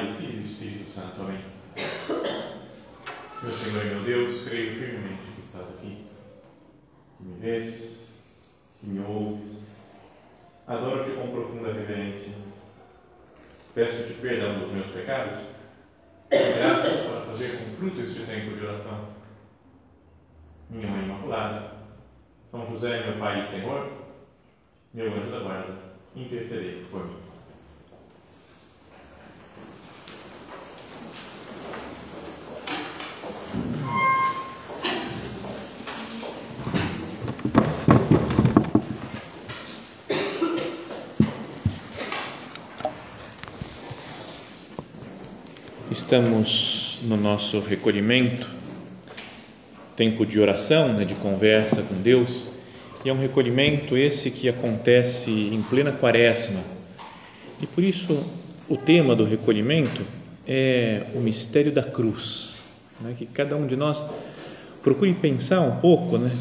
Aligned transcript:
Pai, 0.00 0.14
Filho 0.14 0.40
e 0.40 0.46
Espírito 0.46 0.88
Santo. 0.88 1.20
Amém. 1.20 1.44
Meu 3.42 3.52
Senhor 3.52 3.84
e 3.84 3.88
meu 3.88 4.02
Deus, 4.02 4.48
creio 4.48 4.72
firmemente 4.72 5.20
que 5.36 5.42
estás 5.42 5.74
aqui, 5.74 6.06
que 7.18 7.22
me 7.22 7.38
vês, 7.38 8.14
que 8.78 8.86
me 8.86 9.04
ouves. 9.04 9.66
Adoro-te 10.66 11.10
com 11.10 11.28
profunda 11.28 11.72
reverência. 11.72 12.32
Peço-te 13.74 14.14
perdão 14.14 14.60
dos 14.60 14.70
meus 14.72 14.88
pecados 14.88 15.38
e 16.30 16.58
graças 16.58 17.06
para 17.06 17.20
fazer 17.26 17.58
com 17.58 17.76
fruto 17.76 18.00
este 18.00 18.20
tempo 18.20 18.56
de 18.56 18.64
oração. 18.64 19.06
Minha 20.70 20.88
Mãe 20.88 21.04
Imaculada, 21.04 21.72
São 22.46 22.66
José, 22.70 23.04
meu 23.04 23.18
Pai 23.18 23.42
e 23.42 23.46
Senhor, 23.46 23.92
meu 24.94 25.12
anjo 25.12 25.30
da 25.30 25.40
guarda, 25.40 25.74
intercedei 26.16 26.86
por 26.90 27.04
mim. 27.04 27.29
Estamos 46.10 46.98
no 47.04 47.16
nosso 47.16 47.60
recolhimento, 47.60 48.44
tempo 49.94 50.26
de 50.26 50.40
oração, 50.40 50.92
né, 50.92 51.04
de 51.04 51.14
conversa 51.14 51.82
com 51.82 51.94
Deus 52.02 52.46
e 53.04 53.08
é 53.08 53.12
um 53.12 53.20
recolhimento 53.20 53.96
esse 53.96 54.28
que 54.32 54.48
acontece 54.48 55.30
em 55.30 55.62
plena 55.62 55.92
quaresma. 55.92 56.58
E 57.62 57.66
por 57.68 57.84
isso 57.84 58.28
o 58.68 58.76
tema 58.76 59.14
do 59.14 59.22
recolhimento 59.22 60.04
é 60.48 61.04
o 61.14 61.20
mistério 61.20 61.70
da 61.70 61.84
cruz. 61.84 62.64
Né? 63.00 63.14
Que 63.16 63.26
cada 63.26 63.54
um 63.54 63.64
de 63.64 63.76
nós 63.76 64.04
procure 64.82 65.14
pensar 65.14 65.60
um 65.60 65.76
pouco, 65.76 66.18
né? 66.18 66.32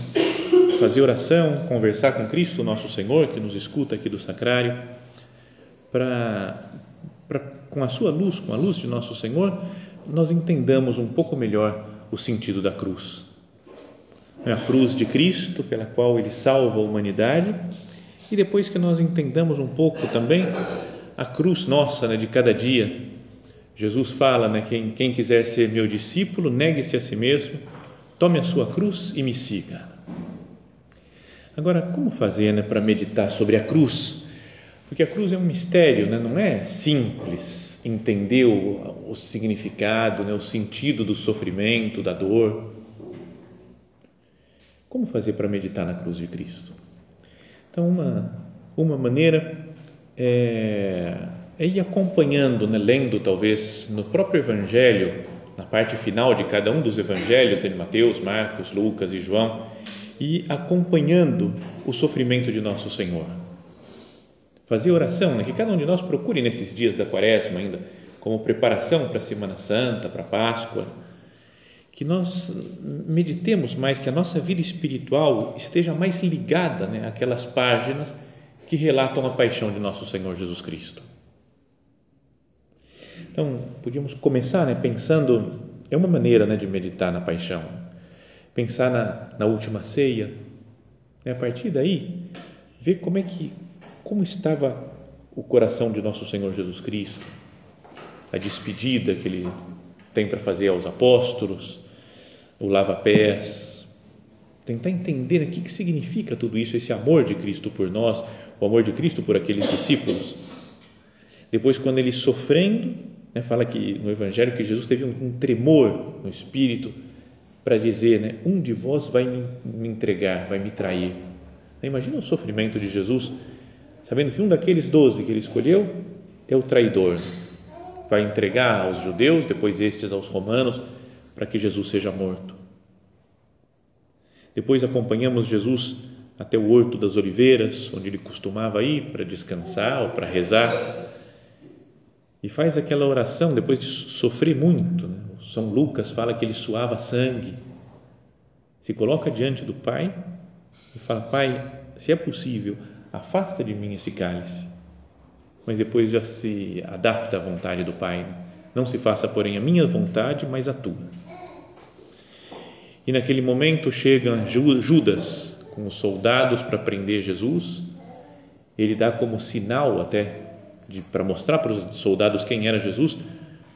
fazer 0.79 1.01
oração, 1.01 1.67
conversar 1.67 2.13
com 2.13 2.27
Cristo, 2.27 2.63
nosso 2.63 2.89
Senhor, 2.89 3.27
que 3.27 3.39
nos 3.39 3.53
escuta 3.53 3.93
aqui 3.93 4.09
do 4.09 4.17
sacrário, 4.17 4.81
para, 5.91 6.59
com 7.69 7.83
a 7.83 7.87
sua 7.87 8.11
luz, 8.11 8.39
com 8.39 8.53
a 8.53 8.57
luz 8.57 8.77
de 8.77 8.87
nosso 8.87 9.13
Senhor, 9.15 9.61
nós 10.07 10.31
entendamos 10.31 10.97
um 10.97 11.07
pouco 11.07 11.35
melhor 11.35 11.87
o 12.11 12.17
sentido 12.17 12.61
da 12.61 12.71
cruz 12.71 13.29
a 14.45 14.55
cruz 14.55 14.95
de 14.95 15.05
Cristo, 15.05 15.63
pela 15.63 15.85
qual 15.85 16.17
ele 16.17 16.31
salva 16.31 16.77
a 16.77 16.83
humanidade, 16.83 17.53
e 18.31 18.35
depois 18.35 18.69
que 18.69 18.79
nós 18.79 18.99
entendamos 18.99 19.59
um 19.59 19.67
pouco 19.67 20.07
também 20.07 20.45
a 21.17 21.25
cruz 21.25 21.65
nossa 21.65 22.07
né, 22.07 22.15
de 22.15 22.27
cada 22.27 22.53
dia. 22.53 23.09
Jesus 23.75 24.11
fala, 24.11 24.47
né, 24.47 24.63
quem, 24.67 24.91
quem 24.91 25.13
quiser 25.13 25.45
ser 25.45 25.69
meu 25.69 25.87
discípulo, 25.87 26.49
negue-se 26.49 26.95
a 26.95 27.01
si 27.01 27.15
mesmo, 27.15 27.59
tome 28.17 28.39
a 28.39 28.43
sua 28.43 28.67
cruz 28.67 29.13
e 29.15 29.23
me 29.23 29.33
siga. 29.33 29.81
Agora, 31.57 31.81
como 31.81 32.09
fazer 32.09 32.53
né, 32.53 32.61
para 32.61 32.79
meditar 32.79 33.29
sobre 33.31 33.55
a 33.55 33.63
cruz? 33.63 34.28
Porque 34.89 35.03
a 35.03 35.07
cruz 35.07 35.31
é 35.31 35.37
um 35.37 35.41
mistério, 35.41 36.07
né, 36.07 36.19
não 36.19 36.37
é 36.37 36.63
simples 36.65 37.85
entender 37.85 38.45
o, 38.45 39.11
o 39.11 39.15
significado, 39.15 40.23
né, 40.23 40.33
o 40.33 40.41
sentido 40.41 41.05
do 41.05 41.15
sofrimento, 41.15 42.03
da 42.03 42.11
dor 42.11 42.79
como 44.89 45.05
fazer 45.05 45.33
para 45.33 45.47
meditar 45.47 45.85
na 45.85 45.93
cruz 45.93 46.17
de 46.17 46.25
Cristo? 46.25 46.73
Então, 47.69 47.87
uma, 47.87 48.33
uma 48.75 48.97
maneira 48.97 49.67
é, 50.17 51.15
é 51.59 51.65
ir 51.67 51.79
acompanhando, 51.79 52.67
né, 52.67 52.79
lendo 52.79 53.19
talvez 53.19 53.89
no 53.91 54.03
próprio 54.03 54.39
Evangelho, 54.39 55.25
na 55.55 55.63
parte 55.63 55.95
final 55.95 56.33
de 56.33 56.45
cada 56.45 56.71
um 56.71 56.81
dos 56.81 56.97
Evangelhos, 56.97 57.61
de 57.61 57.69
Mateus, 57.69 58.19
Marcos, 58.19 58.71
Lucas 58.71 59.13
e 59.13 59.21
João, 59.21 59.67
e 60.19 60.43
acompanhando 60.49 61.53
o 61.85 61.93
sofrimento 61.93 62.51
de 62.51 62.59
nosso 62.59 62.89
Senhor. 62.89 63.25
Fazer 64.69 64.91
oração, 64.91 65.33
né, 65.33 65.43
que 65.43 65.51
cada 65.51 65.73
um 65.73 65.77
de 65.77 65.85
nós 65.85 65.99
procure 65.99 66.43
nesses 66.43 66.75
dias 66.75 66.95
da 66.95 67.03
quaresma 67.03 67.59
ainda, 67.59 67.79
como 68.19 68.37
preparação 68.37 69.07
para 69.07 69.17
a 69.17 69.21
Semana 69.21 69.57
Santa, 69.57 70.07
para 70.07 70.21
a 70.21 70.25
Páscoa, 70.25 70.85
que 71.91 72.05
nós 72.05 72.53
meditemos 72.79 73.73
mais, 73.73 73.97
que 73.97 74.07
a 74.07 74.11
nossa 74.11 74.39
vida 74.39 74.61
espiritual 74.61 75.55
esteja 75.57 75.91
mais 75.93 76.19
ligada 76.19 76.85
né, 76.85 77.01
àquelas 77.07 77.47
páginas 77.47 78.13
que 78.67 78.75
relatam 78.75 79.25
a 79.25 79.31
paixão 79.31 79.71
de 79.71 79.79
nosso 79.79 80.05
Senhor 80.05 80.35
Jesus 80.35 80.61
Cristo. 80.61 81.01
Então, 83.31 83.59
podíamos 83.81 84.13
começar 84.13 84.67
né, 84.67 84.75
pensando, 84.75 85.59
é 85.89 85.97
uma 85.97 86.07
maneira 86.07 86.45
né, 86.45 86.55
de 86.55 86.67
meditar 86.67 87.11
na 87.11 87.21
paixão, 87.21 87.63
pensar 88.53 88.91
na, 88.91 89.39
na 89.39 89.45
última 89.47 89.83
ceia, 89.83 90.31
né, 91.25 91.31
a 91.31 91.35
partir 91.35 91.71
daí, 91.71 92.29
ver 92.79 92.99
como 92.99 93.17
é 93.17 93.23
que, 93.23 93.51
como 94.03 94.23
estava 94.23 94.91
o 95.35 95.43
coração 95.43 95.91
de 95.91 96.01
nosso 96.01 96.25
Senhor 96.25 96.53
Jesus 96.53 96.79
Cristo, 96.79 97.25
a 98.31 98.37
despedida 98.37 99.15
que 99.15 99.27
ele 99.27 99.47
tem 100.13 100.27
para 100.27 100.39
fazer 100.39 100.67
aos 100.67 100.85
apóstolos, 100.85 101.79
o 102.59 102.67
lava-pés, 102.67 103.87
tentar 104.65 104.89
entender 104.89 105.41
o 105.41 105.47
que, 105.47 105.69
significa 105.71 106.35
tudo 106.35 106.57
isso, 106.57 106.77
esse 106.77 106.93
amor 106.93 107.23
de 107.23 107.35
Cristo 107.35 107.71
por 107.71 107.89
nós, 107.89 108.23
o 108.59 108.65
amor 108.65 108.83
de 108.83 108.91
Cristo 108.91 109.21
por 109.21 109.35
aqueles 109.35 109.69
discípulos. 109.69 110.35
Depois, 111.51 111.77
quando 111.77 111.97
ele 111.97 112.11
sofrendo, 112.11 112.95
né, 113.33 113.41
fala 113.41 113.65
que 113.65 113.97
no 113.97 114.11
Evangelho 114.11 114.53
que 114.53 114.63
Jesus 114.63 114.85
teve 114.85 115.05
um, 115.05 115.27
um 115.27 115.31
tremor 115.39 116.21
no 116.23 116.29
espírito 116.29 116.93
para 117.63 117.77
dizer, 117.77 118.19
né, 118.19 118.35
um 118.45 118.61
de 118.61 118.73
vós 118.73 119.07
vai 119.07 119.23
me, 119.23 119.43
me 119.65 119.87
entregar, 119.87 120.47
vai 120.47 120.59
me 120.59 120.69
trair. 120.69 121.13
Imagina 121.81 122.17
o 122.17 122.21
sofrimento 122.21 122.79
de 122.79 122.89
Jesus, 122.89 123.31
sabendo 124.09 124.31
que 124.31 124.41
um 124.41 124.47
daqueles 124.47 124.87
doze 124.87 125.23
que 125.23 125.31
ele 125.31 125.37
escolheu 125.37 125.87
é 126.47 126.55
o 126.55 126.63
traidor, 126.63 127.15
vai 128.09 128.23
entregar 128.23 128.87
aos 128.87 129.03
judeus, 129.03 129.45
depois 129.45 129.79
estes 129.79 130.11
aos 130.11 130.27
romanos 130.27 130.81
para 131.35 131.45
que 131.45 131.59
Jesus 131.59 131.89
seja 131.89 132.11
morto. 132.11 132.55
Depois 134.55 134.83
acompanhamos 134.83 135.45
Jesus 135.45 135.97
até 136.39 136.57
o 136.57 136.71
Horto 136.71 136.97
das 136.97 137.17
Oliveiras, 137.17 137.91
onde 137.93 138.09
ele 138.09 138.17
costumava 138.17 138.81
ir 138.81 139.11
para 139.11 139.23
descansar 139.23 140.01
ou 140.01 140.09
para 140.09 140.25
rezar. 140.25 140.73
E 142.41 142.49
faz 142.49 142.77
aquela 142.77 143.05
oração 143.05 143.53
depois 143.53 143.77
de 143.77 143.85
sofrer 143.85 144.55
muito. 144.55 145.07
Né? 145.07 145.17
São 145.39 145.65
Lucas 145.65 146.11
fala 146.11 146.33
que 146.33 146.43
ele 146.43 146.53
suava 146.53 146.97
sangue. 146.97 147.53
Se 148.81 148.93
coloca 148.95 149.29
diante 149.29 149.63
do 149.63 149.73
Pai 149.73 150.13
e 150.95 150.99
fala: 150.99 151.21
Pai, 151.21 151.81
se 151.95 152.11
é 152.11 152.15
possível, 152.15 152.75
afasta 153.11 153.63
de 153.63 153.73
mim 153.73 153.93
esse 153.93 154.11
cálice. 154.11 154.67
Mas 155.65 155.77
depois 155.77 156.11
já 156.11 156.21
se 156.21 156.83
adapta 156.87 157.37
à 157.37 157.39
vontade 157.39 157.83
do 157.83 157.93
Pai. 157.93 158.25
Não 158.73 158.85
se 158.85 158.97
faça, 158.97 159.27
porém, 159.27 159.57
a 159.57 159.61
minha 159.61 159.85
vontade, 159.85 160.45
mas 160.45 160.67
a 160.67 160.73
tua. 160.73 161.09
E 163.05 163.11
naquele 163.11 163.41
momento 163.41 163.91
chega 163.91 164.45
Judas 164.45 165.65
com 165.73 165.87
os 165.87 165.95
soldados 165.95 166.61
para 166.61 166.77
prender 166.77 167.21
Jesus. 167.21 167.83
Ele 168.77 168.95
dá 168.95 169.11
como 169.11 169.39
sinal 169.39 170.01
até 170.01 170.41
para 171.11 171.23
mostrar 171.23 171.59
para 171.59 171.71
os 171.71 171.97
soldados 171.97 172.43
quem 172.43 172.67
era 172.67 172.79
Jesus. 172.79 173.17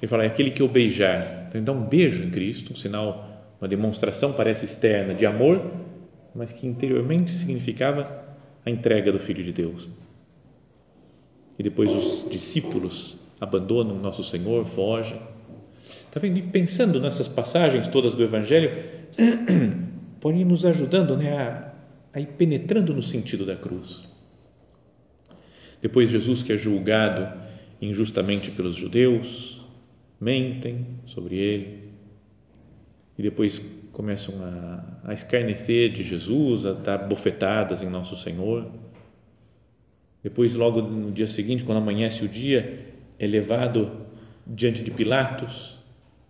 Ele 0.01 0.07
fala: 0.07 0.23
é 0.23 0.27
aquele 0.27 0.51
que 0.51 0.61
eu 0.61 0.67
beijar. 0.67 1.23
Então 1.47 1.59
ele 1.59 1.65
dá 1.65 1.71
um 1.71 1.83
beijo 1.83 2.23
em 2.23 2.29
Cristo, 2.29 2.73
um 2.73 2.75
sinal, 2.75 3.27
uma 3.59 3.67
demonstração 3.67 4.33
parece 4.33 4.65
externa 4.65 5.13
de 5.13 5.25
amor, 5.25 5.61
mas 6.35 6.51
que 6.51 6.67
interiormente 6.67 7.33
significava 7.33 8.23
a 8.65 8.69
entrega 8.69 9.11
do 9.11 9.19
Filho 9.19 9.43
de 9.43 9.51
Deus. 9.51 9.89
E 11.57 11.63
depois 11.63 11.91
os 11.91 12.29
discípulos 12.29 13.17
abandonam 13.39 13.97
nosso 13.97 14.23
Senhor, 14.23 14.65
fogem. 14.65 15.21
Está 16.07 16.19
vendo? 16.19 16.37
E 16.37 16.41
pensando 16.41 16.99
nessas 16.99 17.27
passagens 17.27 17.87
todas 17.87 18.15
do 18.15 18.23
Evangelho, 18.23 18.71
pode 20.19 20.39
ir 20.39 20.45
nos 20.45 20.65
ajudando 20.65 21.17
né, 21.17 21.37
a, 21.37 21.73
a 22.13 22.19
ir 22.19 22.27
penetrando 22.37 22.93
no 22.93 23.03
sentido 23.03 23.45
da 23.45 23.55
cruz. 23.55 24.05
Depois, 25.81 26.09
Jesus, 26.09 26.41
que 26.41 26.53
é 26.53 26.57
julgado 26.57 27.41
injustamente 27.81 28.51
pelos 28.51 28.75
judeus, 28.75 29.61
mentem 30.19 30.85
sobre 31.05 31.35
ele 31.35 31.82
e 33.17 33.21
depois 33.21 33.61
começam 33.91 34.35
a, 34.41 35.09
a 35.09 35.13
escarnecer 35.13 35.91
de 35.91 36.03
Jesus, 36.03 36.65
a 36.65 36.73
dar 36.73 36.97
bofetadas 37.07 37.81
em 37.81 37.89
Nosso 37.89 38.15
Senhor. 38.15 38.71
Depois, 40.23 40.55
logo 40.55 40.81
no 40.81 41.11
dia 41.11 41.27
seguinte, 41.27 41.63
quando 41.63 41.77
amanhece 41.77 42.25
o 42.25 42.27
dia, 42.27 42.87
é 43.19 43.27
levado 43.27 43.91
diante 44.47 44.83
de 44.83 44.89
Pilatos 44.89 45.79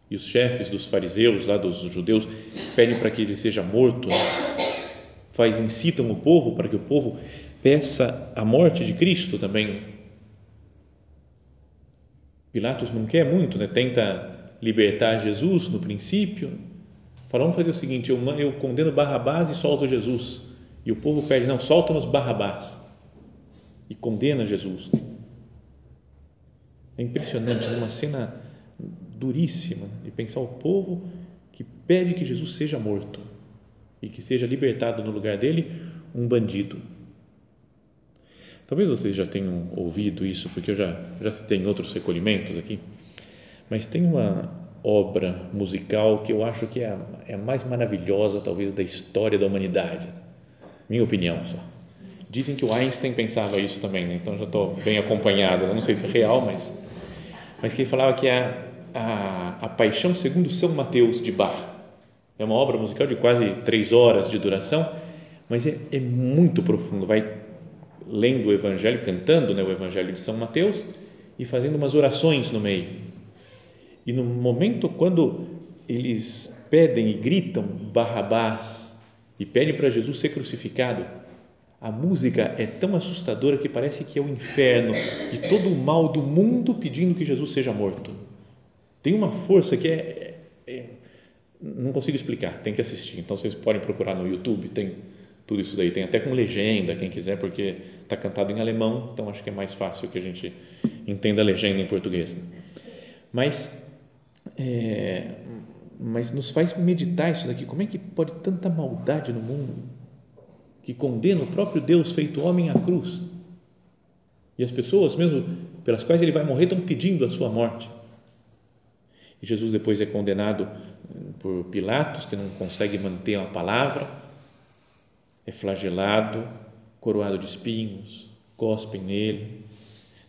e 0.09 0.15
os 0.15 0.27
chefes 0.27 0.69
dos 0.69 0.85
fariseus, 0.85 1.45
lá 1.45 1.57
dos 1.57 1.80
judeus, 1.80 2.27
pedem 2.75 3.00
para 3.00 3.09
que 3.09 3.21
ele 3.21 3.35
seja 3.35 3.63
morto, 3.63 4.09
né? 4.09 4.15
faz 5.31 5.57
incitam 5.57 6.12
o 6.12 6.15
povo 6.18 6.56
para 6.56 6.68
que 6.68 6.75
o 6.75 6.80
povo 6.80 7.19
peça 7.63 8.31
a 8.35 8.44
morte 8.44 8.85
de 8.85 8.94
Cristo 8.94 9.39
também. 9.39 9.81
Pilatos 12.51 12.91
não 12.91 13.06
quer 13.06 13.25
muito, 13.25 13.57
né? 13.57 13.68
tenta 13.68 14.57
libertar 14.62 15.19
Jesus 15.19 15.68
no 15.68 15.80
princípio. 15.80 16.51
Fala, 17.33 17.45
vamos 17.45 17.56
fazer 17.56 17.71
o 17.71 17.74
seguinte: 17.74 18.12
eu, 18.12 18.24
eu 18.38 18.53
condeno 18.53 18.91
Barrabás 18.91 19.50
e 19.50 19.56
solto 19.56 19.88
Jesus. 19.88 20.41
E 20.85 20.91
o 20.91 20.95
povo 20.97 21.24
pede, 21.27 21.47
não, 21.47 21.57
solta-nos 21.57 22.06
Barrabás. 22.06 22.80
E 23.89 23.95
condena 23.95 24.45
Jesus. 24.45 24.91
É 26.95 27.01
impressionante, 27.01 27.65
uma 27.69 27.89
cena 27.89 28.39
duríssima 29.18 29.88
de 30.03 30.12
pensar 30.12 30.41
o 30.41 30.47
povo 30.47 31.07
que 31.51 31.63
pede 31.63 32.13
que 32.13 32.24
Jesus 32.24 32.51
seja 32.51 32.77
morto 32.77 33.19
e 34.00 34.09
que 34.09 34.21
seja 34.21 34.45
libertado 34.45 35.03
no 35.03 35.09
lugar 35.09 35.35
dele 35.39 35.71
um 36.13 36.27
bandido. 36.27 36.80
Talvez 38.68 38.88
vocês 38.88 39.15
já 39.15 39.25
tenham 39.25 39.69
ouvido 39.75 40.24
isso, 40.24 40.50
porque 40.50 40.69
eu 40.69 40.75
já, 40.75 41.03
já 41.19 41.31
citei 41.31 41.57
em 41.57 41.65
outros 41.65 41.91
recolhimentos 41.94 42.56
aqui, 42.59 42.77
mas 43.71 43.88
tem 43.88 44.06
uma 44.06 44.62
obra 44.83 45.50
musical 45.53 46.19
que 46.19 46.33
eu 46.33 46.44
acho 46.44 46.68
que 46.68 46.81
é 46.81 46.88
a, 46.88 46.97
é 47.27 47.38
mais 47.38 47.63
maravilhosa, 47.63 48.41
talvez, 48.41 48.71
da 48.71 48.83
história 48.83 49.39
da 49.39 49.45
humanidade. 49.45 50.07
Minha 50.89 51.03
opinião 51.03 51.39
só. 51.45 51.57
Dizem 52.30 52.56
que 52.56 52.65
o 52.65 52.74
Einstein 52.74 53.13
pensava 53.13 53.57
isso 53.59 53.80
também, 53.80 54.07
né? 54.07 54.15
então 54.15 54.38
já 54.38 54.45
estou 54.45 54.75
bem 54.83 54.97
acompanhado. 54.97 55.65
Eu 55.65 55.74
não 55.74 55.81
sei 55.81 55.95
se 55.95 56.06
é 56.06 56.09
real, 56.09 56.41
mas, 56.41 56.74
mas 57.62 57.74
que 57.74 57.83
ele 57.83 57.89
falava 57.89 58.18
que 58.18 58.27
a, 58.27 58.65
a, 58.94 59.57
a 59.62 59.69
Paixão 59.69 60.13
segundo 60.13 60.50
São 60.50 60.69
Mateus 60.69 61.21
de 61.21 61.31
Bach. 61.31 61.56
É 62.38 62.44
uma 62.44 62.56
obra 62.56 62.77
musical 62.77 63.06
de 63.06 63.15
quase 63.15 63.50
três 63.63 63.94
horas 63.94 64.30
de 64.30 64.39
duração, 64.39 64.89
mas 65.47 65.68
é, 65.68 65.77
é 65.91 66.00
muito 66.00 66.63
profundo. 66.63 67.06
Vai 67.06 67.38
lendo 68.07 68.50
o 68.50 68.51
Evangelho, 68.53 69.06
cantando 69.06 69.53
né, 69.53 69.63
o 69.63 69.71
Evangelho 69.71 70.12
de 70.12 70.19
São 70.19 70.35
Mateus 70.35 70.83
e 71.38 71.45
fazendo 71.45 71.75
umas 71.75 71.95
orações 71.95 72.51
no 72.51 72.59
meio. 72.59 73.12
E 74.05 74.13
no 74.13 74.23
momento 74.23 74.89
quando 74.89 75.47
eles 75.88 76.65
pedem 76.69 77.09
e 77.09 77.13
gritam 77.13 77.63
Barrabás 77.63 79.00
e 79.39 79.45
pedem 79.45 79.75
para 79.75 79.89
Jesus 79.89 80.17
ser 80.17 80.29
crucificado, 80.29 81.05
a 81.79 81.91
música 81.91 82.55
é 82.57 82.65
tão 82.65 82.95
assustadora 82.95 83.57
que 83.57 83.67
parece 83.67 84.05
que 84.05 84.17
é 84.17 84.21
o 84.21 84.29
inferno 84.29 84.94
e 85.33 85.38
todo 85.50 85.67
o 85.69 85.75
mal 85.75 86.07
do 86.07 86.21
mundo 86.21 86.75
pedindo 86.75 87.13
que 87.13 87.25
Jesus 87.25 87.51
seja 87.51 87.73
morto. 87.73 88.11
Tem 89.01 89.13
uma 89.13 89.31
força 89.31 89.75
que 89.75 89.89
é, 89.89 90.38
é, 90.65 90.73
é 90.73 90.85
não 91.61 91.91
consigo 91.91 92.15
explicar, 92.15 92.61
tem 92.61 92.73
que 92.73 92.81
assistir. 92.81 93.19
Então 93.19 93.35
vocês 93.35 93.53
podem 93.53 93.81
procurar 93.81 94.15
no 94.15 94.27
YouTube, 94.27 94.69
tem 94.69 94.95
tudo 95.45 95.61
isso 95.61 95.75
daí. 95.75 95.91
Tem 95.91 96.03
até 96.03 96.19
com 96.19 96.33
legenda, 96.33 96.95
quem 96.95 97.09
quiser, 97.09 97.38
porque 97.38 97.75
está 98.01 98.15
cantado 98.15 98.51
em 98.51 98.59
alemão, 98.59 99.11
então 99.13 99.29
acho 99.29 99.44
que 99.44 99.49
é 99.49 99.53
mais 99.53 99.73
fácil 99.73 100.09
que 100.09 100.17
a 100.17 100.21
gente 100.21 100.53
entenda 101.07 101.41
a 101.41 101.45
legenda 101.45 101.81
em 101.81 101.88
português. 101.88 102.38
Mas, 103.31 103.93
é, 104.57 105.35
mas 106.00 106.31
nos 106.31 106.51
faz 106.51 106.77
meditar 106.77 107.31
isso 107.31 107.47
daqui. 107.47 107.65
Como 107.65 107.81
é 107.81 107.85
que 107.85 107.97
pode 107.97 108.33
tanta 108.35 108.69
maldade 108.69 109.31
no 109.31 109.41
mundo 109.41 109.75
que 110.81 110.94
condena 110.94 111.44
o 111.44 111.47
próprio 111.47 111.81
Deus 111.81 112.11
feito 112.11 112.41
homem 112.41 112.69
à 112.69 112.73
cruz? 112.73 113.21
E 114.57 114.63
as 114.63 114.71
pessoas, 114.71 115.15
mesmo 115.15 115.44
pelas 115.83 116.03
quais 116.03 116.21
ele 116.21 116.31
vai 116.31 116.44
morrer, 116.44 116.63
estão 116.63 116.81
pedindo 116.81 117.25
a 117.25 117.29
sua 117.29 117.50
morte. 117.50 117.89
E 119.41 119.45
Jesus 119.45 119.71
depois 119.71 120.00
é 120.00 120.05
condenado 120.05 120.67
por 121.39 121.65
Pilatos, 121.65 122.25
que 122.25 122.35
não 122.35 122.47
consegue 122.49 122.97
manter 122.97 123.38
uma 123.38 123.47
palavra 123.47 124.23
é 125.45 125.51
flagelado, 125.51 126.47
coroado 126.99 127.38
de 127.38 127.45
espinhos, 127.45 128.29
cospem 128.56 129.01
nele. 129.01 129.65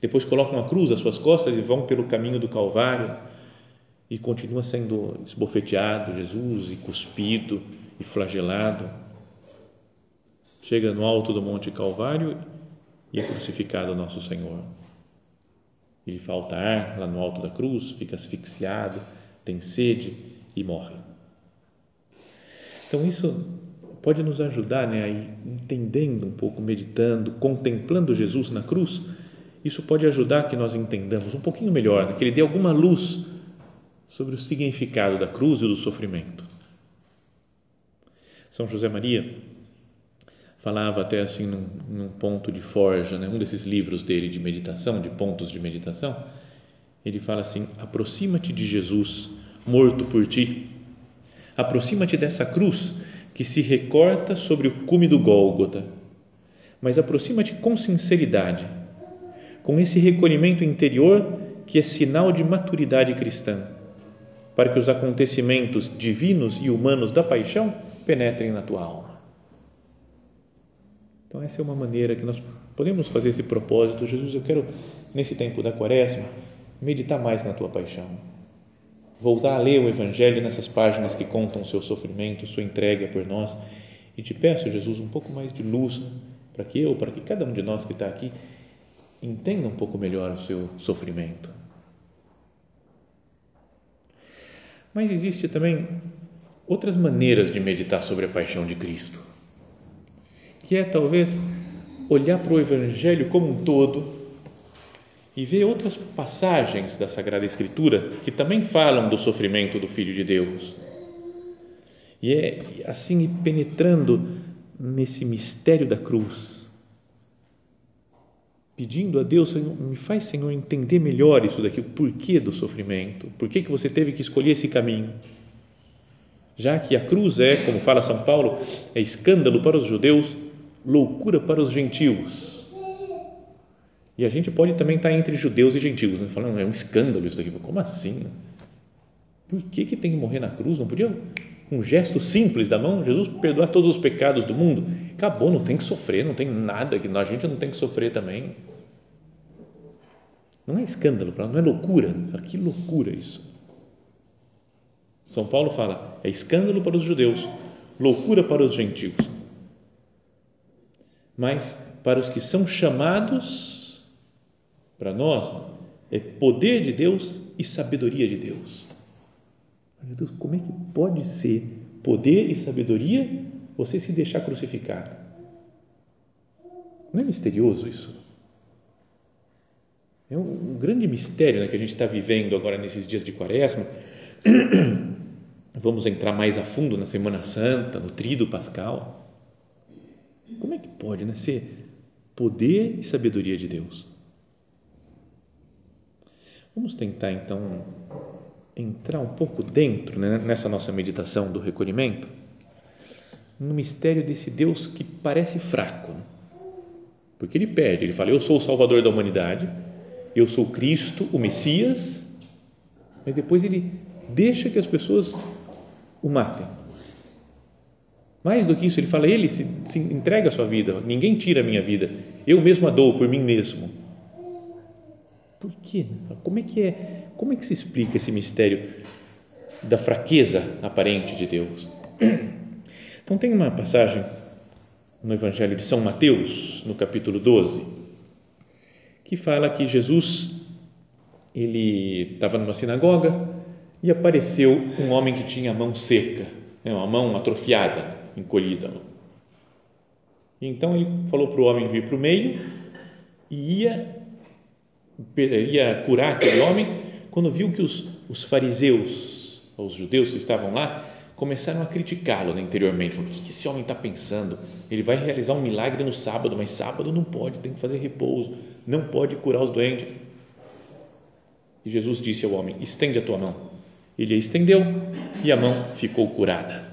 Depois 0.01 0.25
colocam 0.25 0.59
a 0.59 0.69
cruz 0.69 0.91
às 0.91 1.01
suas 1.01 1.19
costas 1.19 1.57
e 1.57 1.61
vão 1.61 1.83
pelo 1.83 2.05
caminho 2.05 2.39
do 2.39 2.49
Calvário 2.49 3.17
e 4.15 4.19
continua 4.19 4.63
sendo 4.63 5.19
esbofeteado 5.27 6.15
Jesus 6.15 6.71
e 6.71 6.77
cuspido 6.77 7.61
e 7.99 8.05
flagelado. 8.05 8.89
Chega 10.63 10.93
no 10.93 11.05
alto 11.05 11.33
do 11.33 11.43
Monte 11.43 11.73
Calvário 11.73 12.39
e 13.13 13.19
é 13.19 13.25
crucificado 13.25 13.93
nosso 13.93 14.21
Senhor. 14.21 14.61
Ele 16.07 16.21
falta 16.21 16.55
ar 16.55 16.97
lá 16.97 17.09
no 17.09 17.19
alto 17.19 17.43
da 17.43 17.51
cruz, 17.51 17.91
fica 17.91 18.15
asfixiado, 18.15 19.01
tem 19.45 19.61
sede 19.61 20.15
e 20.55 20.63
morre. 20.63 20.95
Então 22.87 23.05
isso 23.05 23.49
pode 24.01 24.23
nos 24.23 24.41
ajudar 24.41 24.87
né, 24.87 25.03
a 25.03 25.09
ir 25.09 25.29
entendendo 25.45 26.29
um 26.29 26.31
pouco, 26.31 26.63
meditando, 26.63 27.33
contemplando 27.33 28.15
Jesus 28.15 28.49
na 28.49 28.63
cruz. 28.63 29.03
Isso 29.65 29.83
pode 29.83 30.07
ajudar 30.07 30.45
que 30.45 30.55
nós 30.55 30.77
entendamos 30.77 31.35
um 31.35 31.41
pouquinho 31.41 31.73
melhor, 31.73 32.07
né, 32.07 32.13
que 32.13 32.23
Ele 32.23 32.31
dê 32.31 32.43
alguma 32.43 32.71
luz 32.71 33.34
sobre 34.15 34.37
o 34.37 34.39
significado 34.39 35.19
da 35.19 35.27
cruz 35.27 35.61
e 35.61 35.67
do 35.67 35.75
sofrimento. 35.75 36.45
São 38.49 38.69
José 38.69 38.89
Maria 38.89 39.29
falava 40.59 41.01
até 41.01 41.21
assim 41.21 41.49
num, 41.49 41.67
num 41.89 42.09
ponto 42.11 42.53
de 42.53 42.61
forja, 42.61 43.19
né, 43.19 43.29
um 43.29 43.39
desses 43.39 43.65
livros 43.65 44.05
dele 44.05 44.29
de 44.29 44.39
meditação, 44.39 45.03
de 45.03 45.09
pontos 45.11 45.51
de 45.51 45.59
meditação, 45.59 46.17
ele 47.05 47.19
fala 47.19 47.41
assim: 47.41 47.67
aproxima-te 47.77 48.53
de 48.53 48.65
Jesus, 48.65 49.31
morto 49.67 50.05
por 50.05 50.25
ti, 50.29 50.71
aproxima-te 51.57 52.17
dessa 52.17 52.47
cruz 52.47 52.95
que 53.35 53.43
se 53.43 53.63
recorta 53.63 54.37
sobre 54.37 54.69
o 54.69 54.85
cume 54.85 55.09
do 55.09 55.19
Gólgota, 55.19 55.85
mas 56.81 57.01
aproxima-te 57.01 57.55
com 57.55 57.77
sinceridade, 57.77 58.65
com 59.65 59.81
esse 59.81 59.99
recolhimento 59.99 60.63
interior 60.63 61.41
que 61.67 61.81
é 61.81 61.83
sinal 61.83 62.31
de 62.31 62.45
maturidade 62.45 63.13
cristã, 63.15 63.75
para 64.55 64.71
que 64.71 64.79
os 64.79 64.89
acontecimentos 64.89 65.91
divinos 65.97 66.61
e 66.63 66.71
humanos 66.71 67.13
da 67.13 67.23
paixão 67.23 67.75
penetrem 68.07 68.53
na 68.53 68.63
tua 68.63 68.83
alma. 68.83 69.21
Então, 71.29 71.43
essa 71.43 71.61
é 71.61 71.65
uma 71.65 71.75
maneira 71.75 72.15
que 72.15 72.25
nós 72.25 72.41
podemos 72.77 73.09
fazer 73.09 73.31
esse 73.31 73.43
propósito. 73.43 74.07
Jesus, 74.07 74.35
eu 74.35 74.43
quero, 74.43 74.65
nesse 75.13 75.35
tempo 75.35 75.63
da 75.63 75.73
quaresma, 75.73 76.25
meditar 76.81 77.21
mais 77.21 77.45
na 77.45 77.53
tua 77.53 77.69
paixão 77.69 78.07
voltar 79.25 79.57
a 79.57 79.59
ler 79.59 79.81
o 79.81 79.89
Evangelho 79.89 80.43
nessas 80.43 80.69
páginas 80.69 81.15
que 81.15 81.25
contam 81.25 81.63
o 81.63 81.65
seu 81.65 81.81
sofrimento, 81.81 82.47
sua 82.47 82.63
entrega 82.63 83.09
por 83.09 83.27
nós. 83.27 83.57
E 84.17 84.23
te 84.23 84.35
peço, 84.35 84.71
Jesus, 84.71 85.01
um 85.01 85.09
pouco 85.09 85.33
mais 85.33 85.51
de 85.51 85.63
luz 85.63 86.03
para 86.53 86.63
que 86.63 86.79
eu, 86.79 86.95
para 86.95 87.11
que 87.11 87.23
cada 87.23 87.45
um 87.45 87.53
de 87.53 87.63
nós 87.63 87.87
que 87.87 87.93
está 87.93 88.07
aqui 88.07 88.31
entenda 89.23 89.67
um 89.67 89.75
pouco 89.75 89.97
melhor 89.97 90.33
o 90.33 90.37
seu 90.37 90.69
sofrimento. 90.77 91.49
Mas 94.95 95.11
existe 95.11 95.49
também 95.49 95.89
outras 96.67 96.97
maneiras 96.97 97.51
de 97.51 97.59
meditar 97.59 98.03
sobre 98.03 98.27
a 98.27 98.29
paixão 98.29 98.65
de 98.65 98.77
Cristo, 98.77 99.21
que 100.63 100.77
é 100.77 100.85
talvez 100.85 101.39
olhar 102.09 102.39
para 102.39 102.55
o 102.55 102.61
Evangelho 102.61 103.29
como 103.29 103.51
um 103.51 103.65
todo 103.65 104.15
e 105.37 105.45
ver 105.45 105.65
outras 105.65 105.97
passagens 105.97 106.97
da 106.97 107.09
Sagrada 107.09 107.45
Escritura 107.45 108.13
que 108.25 108.31
também 108.31 108.63
falam 108.63 109.09
do 109.09 109.19
sofrimento 109.19 109.81
do 109.81 109.89
Filho 109.89 110.15
de 110.15 110.23
Deus. 110.23 110.77
E 112.23 112.33
é 112.33 112.63
assim 112.87 113.29
penetrando 113.43 114.39
nesse 114.79 115.25
mistério 115.25 115.87
da 115.87 115.97
cruz, 115.97 116.64
pedindo 118.77 119.21
a 119.21 119.23
Deus, 119.23 119.51
Senhor, 119.51 119.81
me 119.81 119.97
faz, 119.97 120.25
Senhor, 120.25 120.51
entender 120.51 120.99
melhor 120.99 121.45
isso 121.45 121.63
daqui, 121.63 121.81
o 121.81 121.85
porquê 121.85 122.41
do 122.41 122.53
sofrimento, 122.53 123.29
por 123.39 123.49
que 123.49 123.61
você 123.63 123.89
teve 123.89 124.13
que 124.13 124.21
escolher 124.21 124.51
esse 124.51 124.69
caminho. 124.69 125.11
Já 126.57 126.79
que 126.79 126.95
a 126.95 127.01
cruz 127.01 127.41
é, 127.41 127.57
como 127.57 127.81
fala 127.81 128.03
São 128.03 128.23
Paulo, 128.23 128.59
é 128.95 129.01
escândalo 129.01 129.61
para 129.61 129.77
os 129.77 129.87
judeus, 129.87 130.37
loucura 130.85 131.41
para 131.41 131.61
os 131.61 131.73
gentios 131.73 132.55
e 134.17 134.25
a 134.25 134.29
gente 134.29 134.51
pode 134.51 134.75
também 134.75 134.97
estar 134.97 135.13
entre 135.13 135.35
judeus 135.35 135.75
e 135.75 135.81
gentios, 135.81 136.21
né? 136.21 136.29
falando, 136.29 136.59
é 136.59 136.65
um 136.65 136.71
escândalo 136.71 137.27
isso 137.27 137.37
daqui. 137.37 137.51
Como 137.51 137.81
assim? 137.81 138.25
Por 139.49 139.61
que, 139.63 139.85
que 139.85 139.97
tem 139.97 140.13
que 140.13 140.17
morrer 140.17 140.39
na 140.39 140.49
cruz? 140.49 140.79
Não 140.79 140.87
podia 140.87 141.13
um 141.75 141.83
gesto 141.83 142.21
simples 142.21 142.69
da 142.69 142.79
mão, 142.79 143.05
Jesus 143.05 143.29
perdoar 143.41 143.69
todos 143.69 143.89
os 143.89 143.97
pecados 143.97 144.45
do 144.45 144.55
mundo. 144.55 144.87
Acabou, 145.13 145.51
não 145.51 145.65
tem 145.65 145.77
que 145.77 145.85
sofrer, 145.85 146.25
não 146.25 146.35
tem 146.35 146.49
nada 146.49 146.99
que 146.99 147.09
a 147.09 147.25
gente 147.25 147.47
não 147.47 147.57
tem 147.57 147.71
que 147.71 147.77
sofrer 147.77 148.13
também. 148.13 148.57
Não 150.67 150.79
é 150.79 150.83
escândalo, 150.83 151.35
não 151.37 151.59
é 151.59 151.63
loucura. 151.63 152.15
Que 152.45 152.57
loucura 152.57 153.11
isso. 153.11 153.53
São 155.27 155.47
Paulo 155.47 155.71
fala, 155.71 156.21
é 156.23 156.31
escândalo 156.31 156.81
para 156.81 156.97
os 156.97 157.03
judeus, 157.03 157.49
loucura 157.99 158.43
para 158.45 158.63
os 158.63 158.75
gentios. 158.75 159.15
Mas 161.37 161.77
para 162.03 162.21
os 162.21 162.29
que 162.29 162.41
são 162.41 162.67
chamados 162.67 164.05
para 164.99 165.13
nós 165.13 165.53
é 166.11 166.19
poder 166.19 166.83
de 166.83 166.93
Deus 166.93 167.41
e 167.59 167.65
sabedoria 167.65 168.29
de 168.29 168.37
Deus. 168.37 168.94
Meu 170.07 170.17
Deus, 170.17 170.31
como 170.39 170.55
é 170.55 170.59
que 170.59 170.73
pode 170.93 171.27
ser 171.27 171.63
poder 172.03 172.51
e 172.51 172.57
sabedoria 172.57 173.45
você 173.77 173.99
se 173.99 174.13
deixar 174.13 174.41
crucificar? 174.41 175.25
Não 177.13 177.21
é 177.21 177.25
misterioso 177.25 177.89
isso? 177.89 178.15
É 180.31 180.37
um, 180.37 180.73
um 180.73 180.79
grande 180.79 181.07
mistério 181.07 181.61
né, 181.61 181.69
que 181.69 181.77
a 181.77 181.79
gente 181.79 181.93
está 181.93 182.07
vivendo 182.07 182.57
agora 182.57 182.77
nesses 182.77 183.07
dias 183.07 183.25
de 183.25 183.33
quaresma. 183.33 183.87
Vamos 185.75 186.07
entrar 186.07 186.33
mais 186.33 186.59
a 186.59 186.63
fundo 186.63 186.97
na 186.97 187.07
Semana 187.07 187.43
Santa, 187.43 187.99
no 187.99 188.11
Tríduo 188.11 188.49
Pascal. 188.49 189.29
Como 190.61 190.75
é 190.75 190.79
que 190.79 190.89
pode 190.89 191.25
né, 191.25 191.35
ser 191.35 191.89
poder 192.35 192.99
e 192.99 193.03
sabedoria 193.03 193.57
de 193.57 193.69
Deus? 193.69 194.07
Vamos 196.75 196.95
tentar 196.95 197.33
então 197.33 197.85
entrar 198.77 199.21
um 199.21 199.29
pouco 199.29 199.63
dentro 199.63 200.19
né, 200.19 200.39
nessa 200.39 200.69
nossa 200.69 200.91
meditação 200.93 201.53
do 201.53 201.61
recolhimento, 201.61 202.27
no 203.59 203.73
mistério 203.73 204.25
desse 204.25 204.51
Deus 204.51 204.87
que 204.87 205.05
parece 205.05 205.59
fraco, 205.59 206.13
né? 206.13 206.23
porque 207.39 207.57
ele 207.57 207.67
pede, 207.67 208.05
ele 208.05 208.13
fala: 208.13 208.31
Eu 208.31 208.41
sou 208.41 208.57
o 208.57 208.61
Salvador 208.61 209.03
da 209.03 209.09
humanidade, 209.09 209.69
eu 210.35 210.47
sou 210.47 210.67
Cristo, 210.67 211.29
o 211.33 211.39
Messias, 211.39 212.37
mas 213.25 213.35
depois 213.35 213.65
ele 213.65 213.93
deixa 214.29 214.69
que 214.69 214.79
as 214.79 214.87
pessoas 214.87 215.35
o 216.23 216.29
matem. 216.29 216.67
Mais 218.43 218.67
do 218.67 218.75
que 218.75 218.87
isso, 218.87 218.99
ele 218.99 219.07
fala: 219.07 219.29
Ele 219.29 219.49
se, 219.49 219.67
se 219.85 219.99
entrega 219.99 220.49
a 220.49 220.51
sua 220.51 220.67
vida, 220.67 221.01
ninguém 221.01 221.37
tira 221.37 221.61
a 221.61 221.65
minha 221.65 221.81
vida, 221.81 222.11
eu 222.47 222.61
mesmo 222.61 222.89
a 222.89 222.91
dou 222.91 223.17
por 223.17 223.29
mim 223.29 223.41
mesmo. 223.41 224.04
Por 225.65 225.73
quê? 225.83 226.05
Como 226.43 226.59
é 226.59 226.63
que 226.63 226.83
é? 226.83 227.25
Como 227.39 227.55
é 227.55 227.57
que 227.57 227.65
se 227.65 227.73
explica 227.73 228.19
esse 228.19 228.31
mistério 228.31 228.87
da 229.83 229.97
fraqueza 229.97 230.63
aparente 230.83 231.35
de 231.37 231.47
Deus? 231.47 231.89
Então 233.25 233.39
tem 233.39 233.51
uma 233.51 233.71
passagem 233.71 234.23
no 235.23 235.33
Evangelho 235.33 235.75
de 235.75 235.83
São 235.83 236.03
Mateus, 236.03 236.83
no 236.85 236.95
capítulo 236.95 237.41
12, 237.41 237.83
que 239.25 239.37
fala 239.37 239.71
que 239.71 239.87
Jesus 239.87 240.67
ele 241.55 242.35
estava 242.35 242.59
numa 242.59 242.75
sinagoga 242.75 243.49
e 244.03 244.11
apareceu 244.11 244.71
um 245.01 245.13
homem 245.13 245.33
que 245.33 245.45
tinha 245.45 245.71
a 245.71 245.75
mão 245.75 245.95
seca, 245.95 246.47
né, 246.85 246.93
uma 246.93 247.07
mão 247.07 247.35
atrofiada, 247.35 248.19
encolhida. 248.37 248.93
Então 250.61 250.95
ele 250.95 251.09
falou 251.29 251.49
para 251.49 251.61
o 251.63 251.65
homem 251.65 251.89
vir 251.89 252.05
para 252.05 252.17
o 252.17 252.19
meio 252.19 252.61
e 253.51 253.83
ia, 253.85 254.14
ia 255.37 256.03
curar 256.07 256.35
aquele 256.35 256.61
homem 256.61 256.87
quando 257.31 257.51
viu 257.51 257.73
que 257.73 257.83
os, 257.83 258.09
os 258.29 258.45
fariseus, 258.45 259.63
os 259.77 259.93
judeus 259.95 260.31
que 260.31 260.37
estavam 260.37 260.73
lá, 260.73 261.05
começaram 261.37 261.83
a 261.83 261.87
criticá-lo 261.87 262.59
interiormente. 262.59 263.17
Falaram, 263.17 263.33
o 263.33 263.35
que 263.43 263.51
esse 263.51 263.67
homem 263.67 263.83
está 263.83 263.95
pensando? 263.95 264.59
Ele 264.91 265.03
vai 265.03 265.17
realizar 265.17 265.53
um 265.55 265.61
milagre 265.61 266.05
no 266.05 266.13
sábado, 266.13 266.57
mas 266.57 266.71
sábado 266.71 267.13
não 267.13 267.25
pode, 267.25 267.59
tem 267.59 267.73
que 267.73 267.81
fazer 267.81 267.99
repouso, 267.99 268.57
não 268.87 269.09
pode 269.09 269.37
curar 269.37 269.63
os 269.63 269.71
doentes. 269.71 270.07
E 271.85 271.91
Jesus 271.91 272.21
disse 272.21 272.45
ao 272.45 272.53
homem: 272.53 272.77
estende 272.81 273.19
a 273.19 273.23
tua 273.23 273.37
mão. 273.37 273.55
Ele 274.17 274.35
a 274.35 274.39
estendeu 274.39 274.81
e 275.43 275.51
a 275.51 275.57
mão 275.57 275.75
ficou 275.95 276.29
curada. 276.29 276.85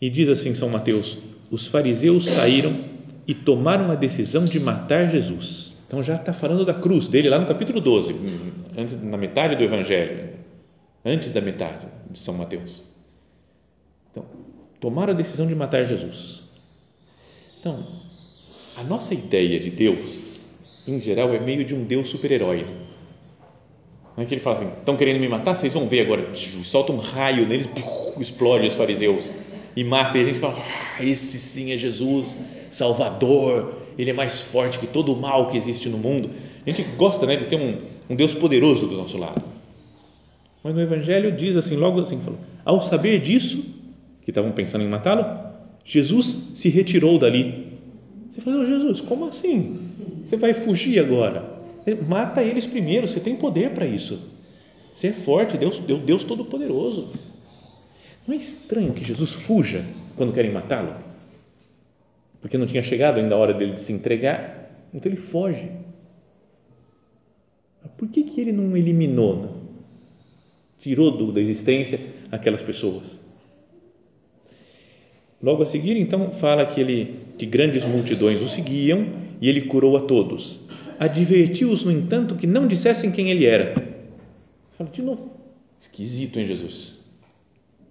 E 0.00 0.08
diz 0.08 0.28
assim 0.28 0.54
São 0.54 0.68
Mateus: 0.68 1.18
os 1.50 1.66
fariseus 1.66 2.26
saíram 2.26 2.72
e 3.26 3.34
tomaram 3.34 3.90
a 3.90 3.94
decisão 3.94 4.44
de 4.44 4.60
matar 4.60 5.10
Jesus. 5.10 5.74
Então 5.90 6.04
já 6.04 6.14
está 6.14 6.32
falando 6.32 6.64
da 6.64 6.72
cruz 6.72 7.08
dele 7.08 7.28
lá 7.28 7.36
no 7.36 7.46
capítulo 7.46 7.80
12, 7.80 8.14
antes, 8.78 9.02
na 9.02 9.16
metade 9.16 9.56
do 9.56 9.64
Evangelho, 9.64 10.34
antes 11.04 11.32
da 11.32 11.40
metade 11.40 11.84
de 12.08 12.16
São 12.16 12.34
Mateus. 12.34 12.84
Então, 14.08 14.24
tomaram 14.78 15.12
a 15.12 15.16
decisão 15.16 15.48
de 15.48 15.54
matar 15.56 15.84
Jesus. 15.84 16.44
Então, 17.58 17.84
a 18.76 18.84
nossa 18.84 19.14
ideia 19.14 19.58
de 19.58 19.68
Deus, 19.68 20.42
em 20.86 21.00
geral, 21.00 21.34
é 21.34 21.40
meio 21.40 21.64
de 21.64 21.74
um 21.74 21.82
Deus 21.82 22.08
super-herói. 22.08 22.64
Não 24.16 24.22
é 24.22 24.24
que 24.24 24.32
ele 24.32 24.40
fala 24.40 24.58
assim, 24.58 24.68
estão 24.78 24.96
querendo 24.96 25.18
me 25.18 25.26
matar? 25.26 25.56
Vocês 25.56 25.74
vão 25.74 25.88
ver 25.88 26.02
agora. 26.02 26.32
Solta 26.34 26.92
um 26.92 26.98
raio 26.98 27.48
neles, 27.48 27.68
explode 28.16 28.68
os 28.68 28.76
fariseus 28.76 29.24
e 29.74 29.82
mata. 29.82 30.18
E 30.18 30.20
a 30.20 30.24
gente 30.26 30.38
fala, 30.38 30.56
ah, 30.56 31.02
esse 31.02 31.36
sim 31.36 31.72
é 31.72 31.76
Jesus, 31.76 32.36
Salvador, 32.70 33.79
ele 34.00 34.10
é 34.10 34.14
mais 34.14 34.40
forte 34.40 34.78
que 34.78 34.86
todo 34.86 35.12
o 35.12 35.16
mal 35.20 35.48
que 35.48 35.56
existe 35.56 35.88
no 35.88 35.98
mundo. 35.98 36.30
A 36.66 36.70
gente 36.70 36.82
gosta 36.96 37.26
né, 37.26 37.36
de 37.36 37.44
ter 37.44 37.56
um, 37.56 37.76
um 38.08 38.16
Deus 38.16 38.32
poderoso 38.34 38.86
do 38.86 38.96
nosso 38.96 39.18
lado. 39.18 39.42
Mas 40.62 40.74
no 40.74 40.80
Evangelho 40.80 41.32
diz 41.32 41.56
assim, 41.56 41.76
logo 41.76 42.00
assim, 42.00 42.20
falou, 42.20 42.38
ao 42.64 42.80
saber 42.80 43.20
disso, 43.20 43.64
que 44.22 44.30
estavam 44.30 44.52
pensando 44.52 44.84
em 44.84 44.88
matá-lo, 44.88 45.24
Jesus 45.84 46.52
se 46.54 46.68
retirou 46.68 47.18
dali. 47.18 47.78
Você 48.30 48.40
falou, 48.40 48.64
Jesus, 48.64 49.00
como 49.00 49.26
assim? 49.26 49.78
Você 50.24 50.36
vai 50.36 50.54
fugir 50.54 51.00
agora? 51.00 51.60
Mata 52.08 52.42
eles 52.42 52.66
primeiro, 52.66 53.08
você 53.08 53.20
tem 53.20 53.36
poder 53.36 53.70
para 53.70 53.86
isso. 53.86 54.20
Você 54.94 55.08
é 55.08 55.12
forte, 55.12 55.56
Deus, 55.56 55.78
Deus, 55.80 56.02
Deus 56.02 56.24
Todo-Poderoso. 56.24 57.08
Não 58.26 58.34
é 58.34 58.36
estranho 58.36 58.92
que 58.92 59.04
Jesus 59.04 59.32
fuja 59.32 59.84
quando 60.16 60.32
querem 60.32 60.52
matá-lo? 60.52 60.94
Porque 62.40 62.56
não 62.56 62.66
tinha 62.66 62.82
chegado 62.82 63.18
ainda 63.18 63.34
a 63.34 63.38
hora 63.38 63.52
dele 63.52 63.72
de 63.72 63.80
se 63.80 63.92
entregar, 63.92 64.88
então 64.92 65.10
ele 65.10 65.20
foge. 65.20 65.70
Por 67.96 68.08
que, 68.08 68.22
que 68.22 68.40
ele 68.40 68.52
não 68.52 68.76
eliminou, 68.76 69.42
né? 69.42 69.48
tirou 70.78 71.10
do, 71.10 71.30
da 71.30 71.40
existência 71.40 72.00
aquelas 72.32 72.62
pessoas? 72.62 73.20
Logo 75.42 75.62
a 75.62 75.66
seguir, 75.66 75.96
então, 75.96 76.30
fala 76.30 76.66
que, 76.66 76.80
ele, 76.80 77.20
que 77.38 77.46
grandes 77.46 77.84
multidões 77.84 78.42
o 78.42 78.48
seguiam 78.48 79.06
e 79.40 79.48
ele 79.48 79.62
curou 79.62 79.96
a 79.96 80.00
todos. 80.00 80.60
Advertiu-os, 80.98 81.82
no 81.82 81.90
entanto, 81.90 82.36
que 82.36 82.46
não 82.46 82.66
dissessem 82.66 83.10
quem 83.10 83.30
ele 83.30 83.46
era. 83.46 83.74
Fala 84.76 84.90
de 84.90 85.02
novo, 85.02 85.30
esquisito, 85.80 86.38
hein, 86.38 86.46
Jesus? 86.46 86.96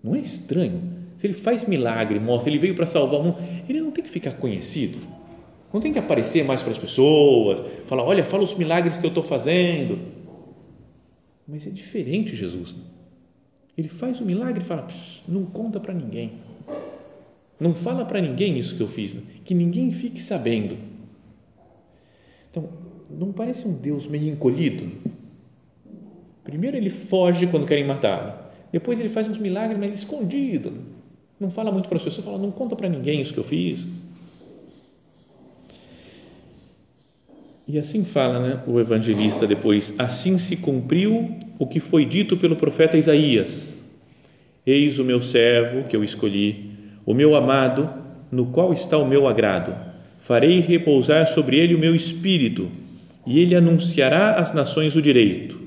Não 0.03 0.15
é 0.15 0.19
estranho? 0.19 0.98
Se 1.19 1.27
ele 1.27 1.33
faz 1.33 1.67
milagre, 1.67 2.17
mostra, 2.17 2.49
ele 2.49 2.57
veio 2.57 2.73
para 2.73 2.87
salvar 2.87 3.19
o 3.19 3.23
mundo, 3.23 3.37
ele 3.67 3.81
não 3.81 3.91
tem 3.91 4.01
que 4.01 4.09
ficar 4.09 4.31
conhecido, 4.35 4.97
não 5.73 5.81
tem 5.81 5.91
que 5.91 5.99
aparecer 5.99 6.45
mais 6.45 6.61
para 6.61 6.71
as 6.71 6.77
pessoas, 6.77 7.61
falar, 7.87 8.03
olha, 8.03 8.23
fala 8.23 8.41
os 8.41 8.55
milagres 8.55 8.97
que 8.97 9.05
eu 9.05 9.09
estou 9.09 9.21
fazendo. 9.21 9.99
Mas 11.45 11.67
é 11.67 11.71
diferente 11.71 12.37
Jesus. 12.37 12.73
Né? 12.73 12.83
Ele 13.77 13.89
faz 13.89 14.21
o 14.21 14.25
milagre 14.25 14.63
e 14.63 14.65
fala, 14.65 14.87
não 15.27 15.43
conta 15.43 15.77
para 15.77 15.93
ninguém. 15.93 16.31
Não 17.59 17.75
fala 17.75 18.05
para 18.05 18.21
ninguém 18.21 18.57
isso 18.57 18.77
que 18.77 18.81
eu 18.81 18.87
fiz, 18.87 19.13
né? 19.13 19.21
que 19.43 19.53
ninguém 19.53 19.91
fique 19.91 20.21
sabendo. 20.21 20.77
Então, 22.49 22.69
não 23.09 23.33
parece 23.33 23.67
um 23.67 23.73
Deus 23.73 24.07
meio 24.07 24.29
encolhido? 24.29 24.89
Primeiro 26.45 26.77
ele 26.77 26.89
foge 26.89 27.45
quando 27.45 27.65
querem 27.65 27.85
matá-lo. 27.85 28.35
Depois 28.71 29.01
ele 29.01 29.09
faz 29.09 29.27
uns 29.27 29.37
milagres, 29.37 29.77
mas 29.77 29.91
escondido. 29.91 30.97
Não 31.39 31.49
fala 31.49 31.71
muito 31.71 31.87
para 31.87 31.97
as 31.97 32.03
pessoas, 32.03 32.25
fala, 32.25 32.37
não 32.37 32.51
conta 32.51 32.75
para 32.75 32.89
ninguém 32.89 33.21
isso 33.21 33.33
que 33.33 33.39
eu 33.39 33.43
fiz. 33.43 33.87
E 37.71 37.77
assim 37.77 38.03
fala 38.03 38.39
né, 38.39 38.63
o 38.65 38.79
evangelista 38.79 39.45
depois: 39.45 39.93
assim 39.99 40.39
se 40.39 40.57
cumpriu 40.57 41.37
o 41.59 41.67
que 41.67 41.79
foi 41.79 42.03
dito 42.03 42.35
pelo 42.35 42.55
profeta 42.55 42.97
Isaías: 42.97 43.83
Eis 44.65 44.97
o 44.97 45.05
meu 45.05 45.21
servo 45.21 45.87
que 45.87 45.95
eu 45.95 46.03
escolhi, 46.03 46.71
o 47.05 47.13
meu 47.13 47.35
amado, 47.35 47.87
no 48.31 48.47
qual 48.47 48.73
está 48.73 48.97
o 48.97 49.07
meu 49.07 49.27
agrado. 49.27 49.75
Farei 50.19 50.59
repousar 50.59 51.27
sobre 51.27 51.57
ele 51.57 51.75
o 51.75 51.79
meu 51.79 51.95
espírito, 51.95 52.69
e 53.25 53.39
ele 53.39 53.55
anunciará 53.55 54.35
às 54.35 54.51
nações 54.51 54.95
o 54.95 55.01
direito. 55.01 55.59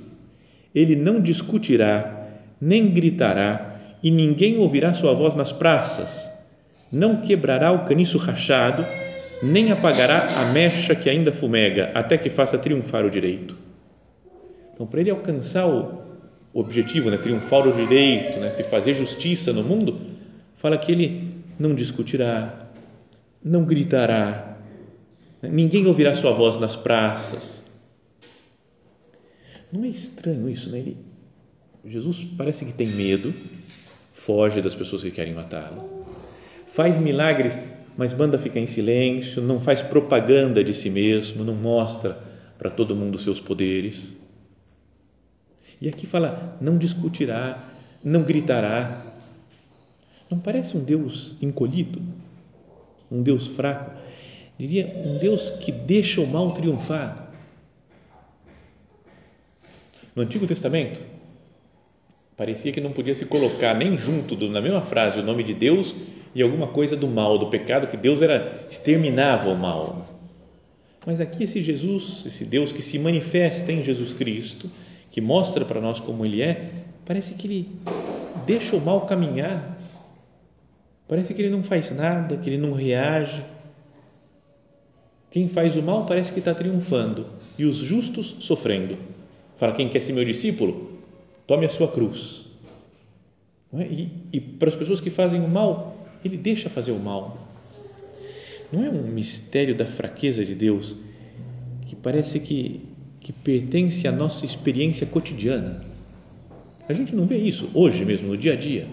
Ele 0.74 0.96
não 0.96 1.20
discutirá 1.20 2.28
nem 2.60 2.90
gritará, 2.90 3.71
e 4.02 4.10
ninguém 4.10 4.58
ouvirá 4.58 4.92
sua 4.92 5.14
voz 5.14 5.34
nas 5.34 5.52
praças. 5.52 6.30
Não 6.90 7.20
quebrará 7.20 7.72
o 7.72 7.84
caniço 7.84 8.18
rachado, 8.18 8.84
nem 9.42 9.72
apagará 9.72 10.40
a 10.40 10.52
mecha 10.52 10.94
que 10.94 11.08
ainda 11.08 11.32
fumega, 11.32 11.90
até 11.94 12.18
que 12.18 12.28
faça 12.28 12.58
triunfar 12.58 13.04
o 13.04 13.10
direito. 13.10 13.56
Então, 14.74 14.86
para 14.86 15.00
ele 15.00 15.10
alcançar 15.10 15.66
o 15.68 16.02
objetivo, 16.52 17.10
né, 17.10 17.16
triunfar 17.16 17.66
o 17.66 17.72
direito, 17.72 18.40
né, 18.40 18.50
se 18.50 18.64
fazer 18.64 18.94
justiça 18.94 19.52
no 19.52 19.62
mundo, 19.62 20.00
fala 20.54 20.76
que 20.76 20.92
ele 20.92 21.34
não 21.58 21.74
discutirá, 21.74 22.68
não 23.42 23.64
gritará, 23.64 24.58
ninguém 25.42 25.86
ouvirá 25.86 26.14
sua 26.14 26.32
voz 26.32 26.58
nas 26.58 26.76
praças. 26.76 27.64
Não 29.72 29.84
é 29.84 29.88
estranho 29.88 30.48
isso, 30.48 30.70
né? 30.70 30.80
Ele 30.80 31.12
Jesus 31.84 32.24
parece 32.36 32.64
que 32.64 32.72
tem 32.72 32.86
medo, 32.86 33.34
foge 34.24 34.62
das 34.62 34.74
pessoas 34.74 35.02
que 35.02 35.10
querem 35.10 35.34
matá-lo, 35.34 36.06
faz 36.66 36.96
milagres, 36.96 37.58
mas 37.96 38.14
manda 38.14 38.38
ficar 38.38 38.60
em 38.60 38.66
silêncio, 38.66 39.42
não 39.42 39.60
faz 39.60 39.82
propaganda 39.82 40.62
de 40.62 40.72
si 40.72 40.88
mesmo, 40.88 41.44
não 41.44 41.54
mostra 41.54 42.18
para 42.58 42.70
todo 42.70 42.96
mundo 42.96 43.18
seus 43.18 43.40
poderes. 43.40 44.14
E 45.80 45.88
aqui 45.88 46.06
fala: 46.06 46.56
não 46.60 46.78
discutirá, 46.78 47.68
não 48.02 48.22
gritará. 48.22 49.06
Não 50.30 50.38
parece 50.38 50.76
um 50.76 50.84
Deus 50.84 51.34
encolhido? 51.42 52.00
Um 53.10 53.22
Deus 53.22 53.48
fraco? 53.48 53.90
diria 54.58 54.86
um 55.04 55.18
Deus 55.18 55.50
que 55.50 55.72
deixa 55.72 56.20
o 56.20 56.26
mal 56.26 56.52
triunfar. 56.52 57.30
No 60.14 60.22
Antigo 60.22 60.46
Testamento, 60.46 61.00
parecia 62.42 62.72
que 62.72 62.80
não 62.80 62.90
podia 62.90 63.14
se 63.14 63.24
colocar 63.26 63.72
nem 63.72 63.96
junto 63.96 64.34
do, 64.34 64.50
na 64.50 64.60
mesma 64.60 64.82
frase 64.82 65.20
o 65.20 65.22
nome 65.22 65.44
de 65.44 65.54
Deus 65.54 65.94
e 66.34 66.42
alguma 66.42 66.66
coisa 66.66 66.96
do 66.96 67.06
mal, 67.06 67.38
do 67.38 67.46
pecado, 67.46 67.86
que 67.86 67.96
Deus 67.96 68.20
era 68.20 68.66
exterminava 68.68 69.48
o 69.48 69.56
mal. 69.56 70.08
Mas 71.06 71.20
aqui 71.20 71.44
esse 71.44 71.62
Jesus, 71.62 72.24
esse 72.26 72.46
Deus 72.46 72.72
que 72.72 72.82
se 72.82 72.98
manifesta 72.98 73.70
em 73.70 73.84
Jesus 73.84 74.12
Cristo, 74.12 74.68
que 75.12 75.20
mostra 75.20 75.64
para 75.64 75.80
nós 75.80 76.00
como 76.00 76.26
ele 76.26 76.42
é, 76.42 76.72
parece 77.06 77.34
que 77.34 77.46
ele 77.46 77.68
deixa 78.44 78.74
o 78.74 78.80
mal 78.80 79.02
caminhar. 79.02 79.78
Parece 81.06 81.34
que 81.34 81.42
ele 81.42 81.50
não 81.50 81.62
faz 81.62 81.94
nada, 81.94 82.36
que 82.38 82.50
ele 82.50 82.58
não 82.58 82.72
reage. 82.72 83.40
Quem 85.30 85.46
faz 85.46 85.76
o 85.76 85.82
mal 85.84 86.06
parece 86.06 86.32
que 86.32 86.40
está 86.40 86.52
triunfando 86.52 87.24
e 87.56 87.64
os 87.64 87.76
justos 87.76 88.34
sofrendo. 88.40 88.98
Fala, 89.58 89.74
quem 89.74 89.88
quer 89.88 90.00
ser 90.00 90.12
meu 90.12 90.24
discípulo, 90.24 90.91
tome 91.52 91.66
a 91.66 91.68
sua 91.68 91.88
cruz. 91.88 92.46
É? 93.74 93.82
E, 93.82 94.10
e 94.32 94.40
para 94.40 94.70
as 94.70 94.74
pessoas 94.74 95.02
que 95.02 95.10
fazem 95.10 95.44
o 95.44 95.48
mal, 95.48 95.94
ele 96.24 96.38
deixa 96.38 96.70
fazer 96.70 96.92
o 96.92 96.98
mal. 96.98 97.46
Não 98.72 98.82
é 98.82 98.88
um 98.88 99.02
mistério 99.02 99.74
da 99.74 99.84
fraqueza 99.84 100.46
de 100.46 100.54
Deus 100.54 100.96
que 101.86 101.94
parece 101.94 102.40
que, 102.40 102.80
que 103.20 103.34
pertence 103.34 104.08
à 104.08 104.12
nossa 104.12 104.46
experiência 104.46 105.06
cotidiana. 105.06 105.84
A 106.88 106.94
gente 106.94 107.14
não 107.14 107.26
vê 107.26 107.36
isso 107.36 107.70
hoje 107.74 108.02
mesmo, 108.02 108.28
no 108.28 108.36
dia 108.38 108.54
a 108.54 108.56
dia. 108.56 108.88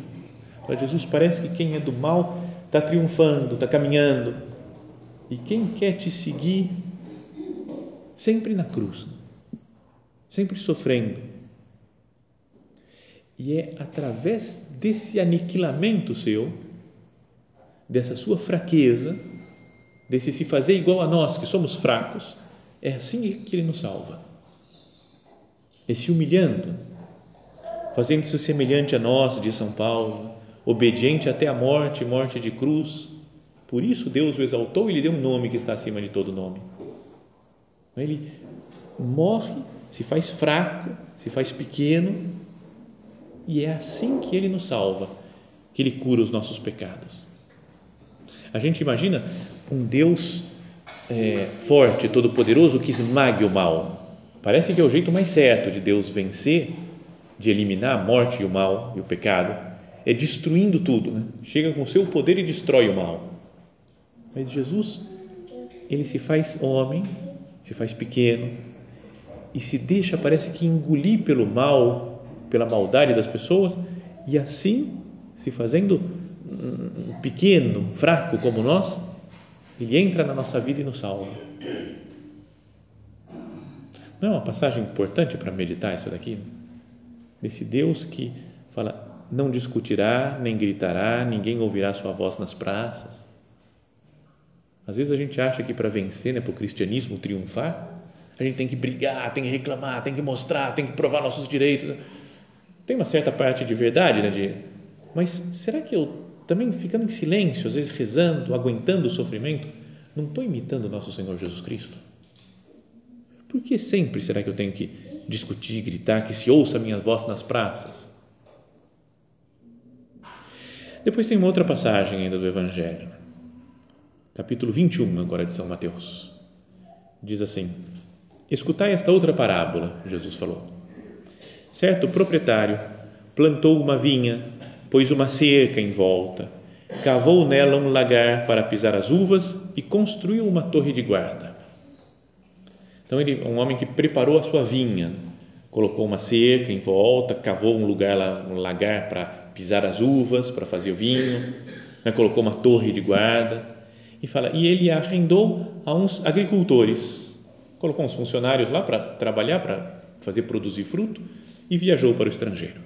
Para 0.66 0.76
Jesus 0.76 1.06
parece 1.06 1.44
que 1.44 1.56
quem 1.56 1.76
é 1.76 1.80
do 1.80 1.94
mal 1.94 2.44
está 2.66 2.82
triunfando, 2.82 3.54
está 3.54 3.68
caminhando. 3.68 4.36
E 5.32 5.38
quem 5.38 5.66
quer 5.66 5.94
te 5.94 6.12
seguir, 6.12 6.70
sempre 8.18 8.54
na 8.54 8.66
cruz, 8.66 9.08
sempre 10.28 10.60
sofrendo. 10.60 11.39
E 13.40 13.58
é 13.58 13.74
através 13.80 14.68
desse 14.80 15.18
aniquilamento 15.18 16.14
seu 16.14 16.52
dessa 17.90 18.16
sua 18.16 18.38
fraqueza, 18.38 19.18
desse 20.08 20.32
se 20.32 20.46
fazer 20.46 20.78
igual 20.78 21.02
a 21.02 21.08
nós, 21.08 21.40
que 21.40 21.46
somos 21.48 21.74
fracos, 21.74 22.36
é 22.82 22.92
assim 22.92 23.32
que 23.42 23.56
Ele 23.56 23.64
nos 23.64 23.80
salva. 23.80 24.22
É 25.88 25.94
se 25.94 26.12
humilhando, 26.12 26.76
fazendo-se 27.96 28.38
semelhante 28.38 28.96
a 28.96 29.00
nós, 29.00 29.42
de 29.42 29.52
São 29.52 29.72
Paulo, 29.72 30.36
obediente 30.64 31.28
até 31.28 31.48
a 31.48 31.54
morte, 31.54 32.06
morte 32.06 32.40
de 32.40 32.52
cruz. 32.52 33.10
Por 33.66 33.84
isso 33.84 34.10
Deus 34.10 34.38
o 34.38 34.44
exaltou 34.44 34.90
e 34.90 34.94
lhe 34.94 35.02
deu 35.02 35.12
um 35.12 35.20
nome 35.20 35.50
que 35.50 35.58
está 35.58 35.74
acima 35.74 36.00
de 36.00 36.10
todo 36.10 36.32
nome. 36.32 36.62
Ele 37.98 38.32
morre, 39.00 39.56
se 39.90 40.04
faz 40.04 40.30
fraco, 40.30 40.96
se 41.16 41.30
faz 41.30 41.52
pequeno, 41.52 42.14
e 43.48 43.66
é 43.66 43.74
assim 43.74 44.20
que 44.20 44.36
Ele 44.36 44.50
nos 44.50 44.66
salva, 44.66 45.10
que 45.74 45.82
Ele 45.82 45.92
cura 45.92 46.22
os 46.22 46.32
nossos 46.32 46.60
pecados. 46.60 47.28
A 48.54 48.60
gente 48.60 48.82
imagina 48.82 49.24
um 49.72 49.86
Deus 49.86 50.44
é, 51.10 51.48
forte, 51.60 52.08
todo-poderoso 52.08 52.80
que 52.80 52.92
esmague 52.92 53.44
o 53.44 53.50
mal. 53.50 54.18
Parece 54.42 54.74
que 54.74 54.82
é 54.82 54.84
o 54.84 54.90
jeito 54.90 55.12
mais 55.12 55.28
certo 55.28 55.72
de 55.72 55.80
Deus 55.80 56.10
vencer, 56.10 56.72
de 57.38 57.50
eliminar 57.50 58.00
a 58.00 58.04
morte 58.04 58.42
e 58.42 58.46
o 58.46 58.50
mal 58.50 58.94
e 58.96 59.00
o 59.00 59.04
pecado, 59.04 59.56
é 60.06 60.14
destruindo 60.14 60.80
tudo. 60.80 61.12
Né? 61.12 61.24
Chega 61.44 61.74
com 61.74 61.84
o 61.84 61.88
seu 61.88 62.06
poder 62.06 62.38
e 62.38 62.44
destrói 62.44 62.90
o 62.90 62.96
mal. 62.96 63.34
Mas 64.36 64.52
Jesus, 64.52 65.10
ele 65.90 66.04
se 66.04 66.20
faz 66.20 66.60
homem, 66.62 67.04
se 67.62 67.74
faz 67.74 67.94
pequeno 67.94 68.50
e 69.54 69.60
se 69.60 69.78
deixa, 69.78 70.18
parece 70.18 70.52
que 70.52 70.66
engolir 70.66 71.24
pelo 71.24 71.46
mal, 71.46 72.19
pela 72.50 72.66
maldade 72.66 73.14
das 73.14 73.28
pessoas 73.28 73.78
e 74.28 74.38
assim 74.38 75.02
se 75.34 75.52
fazendo 75.52 76.02
pequeno, 77.22 77.92
fraco 77.94 78.38
como 78.38 78.62
nós, 78.62 79.00
ele 79.80 79.98
entra 79.98 80.24
na 80.26 80.34
nossa 80.34 80.60
vida 80.60 80.82
e 80.82 80.84
nos 80.84 81.00
salva. 81.00 81.32
Não 84.22 84.30
é 84.30 84.32
uma 84.34 84.42
passagem 84.42 84.84
importante 84.84 85.38
para 85.38 85.52
meditar 85.52 85.94
essa 85.94 86.10
daqui? 86.10 86.38
Desse 87.42 87.64
Deus 87.64 88.04
que 88.04 88.34
fala: 88.72 89.26
não 89.32 89.50
discutirá, 89.50 90.38
nem 90.42 90.58
gritará, 90.58 91.24
ninguém 91.24 91.60
ouvirá 91.60 91.94
sua 91.94 92.12
voz 92.12 92.38
nas 92.38 92.54
praças. 92.54 93.24
Às 94.86 94.98
vezes 94.98 95.12
a 95.12 95.16
gente 95.16 95.40
acha 95.40 95.64
que 95.64 95.74
para 95.74 95.88
vencer, 95.88 96.34
né, 96.34 96.42
para 96.42 96.50
o 96.50 96.54
cristianismo 96.54 97.18
triunfar, 97.18 97.88
a 98.40 98.44
gente 98.44 98.56
tem 98.56 98.68
que 98.68 98.76
brigar, 98.76 99.32
tem 99.34 99.44
que 99.44 99.50
reclamar, 99.50 100.02
tem 100.02 100.16
que 100.16 100.22
mostrar, 100.22 100.74
tem 100.74 100.86
que 100.86 100.94
provar 100.94 101.22
nossos 101.22 101.48
direitos. 101.48 101.96
Tem 102.90 102.96
uma 102.96 103.06
certa 103.06 103.32
parte 103.32 103.64
de 103.64 103.76
verdade, 103.76 104.20
né, 104.20 104.32
de, 104.32 104.56
mas 105.14 105.30
será 105.30 105.80
que 105.80 105.96
eu 105.96 106.26
também 106.48 106.72
ficando 106.72 107.06
em 107.06 107.10
silêncio, 107.10 107.68
às 107.68 107.76
vezes 107.76 107.92
rezando, 107.92 108.52
aguentando 108.56 109.06
o 109.06 109.12
sofrimento, 109.12 109.68
não 110.16 110.26
estou 110.26 110.44
imitando 110.44 110.86
o 110.86 110.90
nosso 110.90 111.12
Senhor 111.12 111.38
Jesus 111.38 111.62
Cristo? 111.62 111.96
Por 113.48 113.62
que 113.62 113.78
sempre 113.78 114.20
será 114.20 114.42
que 114.42 114.50
eu 114.50 114.56
tenho 114.56 114.72
que 114.72 114.90
discutir, 115.28 115.84
gritar, 115.84 116.26
que 116.26 116.34
se 116.34 116.50
ouça 116.50 116.78
a 116.78 116.80
minha 116.80 116.98
voz 116.98 117.28
nas 117.28 117.44
praças? 117.44 118.10
Depois 121.06 121.28
tem 121.28 121.38
uma 121.38 121.46
outra 121.46 121.64
passagem 121.64 122.24
ainda 122.24 122.40
do 122.40 122.48
Evangelho, 122.48 123.08
capítulo 124.34 124.72
21 124.72 125.20
agora 125.20 125.46
de 125.46 125.54
São 125.54 125.68
Mateus. 125.68 126.34
Diz 127.22 127.40
assim: 127.44 127.70
Escutai 128.50 128.94
esta 128.94 129.12
outra 129.12 129.32
parábola, 129.32 130.02
Jesus 130.08 130.34
falou. 130.34 130.79
Certo 131.80 132.10
proprietário 132.10 132.78
plantou 133.34 133.82
uma 133.82 133.96
vinha 133.96 134.44
pôs 134.90 135.12
uma 135.12 135.30
cerca 135.30 135.80
em 135.80 135.92
volta, 135.92 136.52
cavou 137.06 137.48
nela 137.48 137.78
um 137.78 137.88
lagar 137.88 138.46
para 138.46 138.64
pisar 138.64 138.94
as 138.96 139.10
uvas 139.10 139.58
e 139.78 139.82
construiu 139.82 140.46
uma 140.46 140.62
torre 140.62 140.92
de 140.92 141.02
guarda. 141.02 141.56
Então 143.06 143.22
ele, 143.22 143.42
um 143.46 143.60
homem 143.60 143.78
que 143.78 143.86
preparou 143.86 144.38
a 144.38 144.44
sua 144.44 144.62
vinha, 144.62 145.14
colocou 145.72 146.06
uma 146.06 146.18
cerca 146.18 146.70
em 146.70 146.80
volta, 146.80 147.34
cavou 147.34 147.78
um 147.78 147.86
lugar 147.86 148.18
lá, 148.18 148.46
um 148.52 148.56
lagar 148.56 149.08
para 149.08 149.24
pisar 149.56 149.86
as 149.86 150.02
uvas, 150.02 150.52
para 150.52 150.66
fazer 150.66 150.92
o 150.92 150.96
vinho, 150.96 151.40
né, 152.04 152.12
colocou 152.12 152.44
uma 152.44 152.56
torre 152.56 152.92
de 152.92 153.00
guarda 153.00 153.66
e 154.22 154.28
fala, 154.28 154.52
e 154.54 154.68
ele 154.68 154.92
arrendou 154.92 155.82
a 155.86 155.94
uns 155.94 156.26
agricultores, 156.26 157.40
colocou 157.78 158.04
uns 158.04 158.16
funcionários 158.16 158.70
lá 158.70 158.82
para 158.82 159.00
trabalhar, 159.00 159.62
para 159.62 160.02
fazer 160.20 160.42
produzir 160.42 160.84
fruto 160.84 161.22
e 161.70 161.78
viajou 161.78 162.14
para 162.14 162.26
o 162.26 162.32
estrangeiro. 162.32 162.82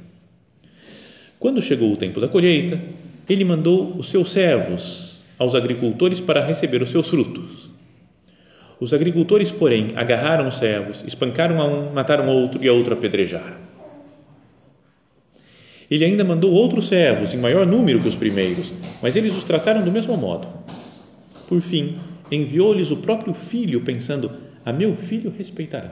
Quando 1.39 1.62
chegou 1.62 1.91
o 1.91 1.98
tempo 1.98 2.19
da 2.19 2.28
colheita, 2.28 2.82
ele 3.30 3.46
mandou 3.46 3.96
os 3.96 4.10
seus 4.10 4.32
servos 4.32 5.22
aos 5.38 5.56
agricultores 5.56 6.19
para 6.19 6.46
receber 6.46 6.82
os 6.82 6.89
seus 6.89 7.10
frutos. 7.10 7.69
Os 8.80 8.93
agricultores, 8.93 9.52
porém, 9.52 9.93
agarraram 9.96 10.48
os 10.48 10.56
servos, 10.56 11.04
espancaram 11.06 11.62
a 11.62 11.65
um, 11.65 11.93
mataram 11.93 12.28
outro 12.28 12.63
e 12.63 12.67
a 12.67 12.74
outro 12.74 12.93
apedrejaram. 12.93 13.58
Ele 15.89 16.06
ainda 16.06 16.24
mandou 16.24 16.52
outros 16.52 16.88
servos, 16.88 17.34
em 17.34 17.38
maior 17.38 17.65
número 17.65 18.00
que 18.00 18.08
os 18.08 18.15
primeiros, 18.15 18.74
mas 19.02 19.15
eles 19.15 19.36
os 19.36 19.43
trataram 19.43 19.84
do 19.84 19.91
mesmo 19.91 20.17
modo. 20.17 20.48
Por 21.48 21.62
fim, 21.62 21.98
enviou-lhes 22.32 22.89
o 22.89 22.98
próprio 22.98 23.34
filho, 23.34 23.82
pensando: 23.82 24.32
A 24.65 24.74
meu 24.74 24.96
filho 24.96 25.32
respeitarão. 25.38 25.91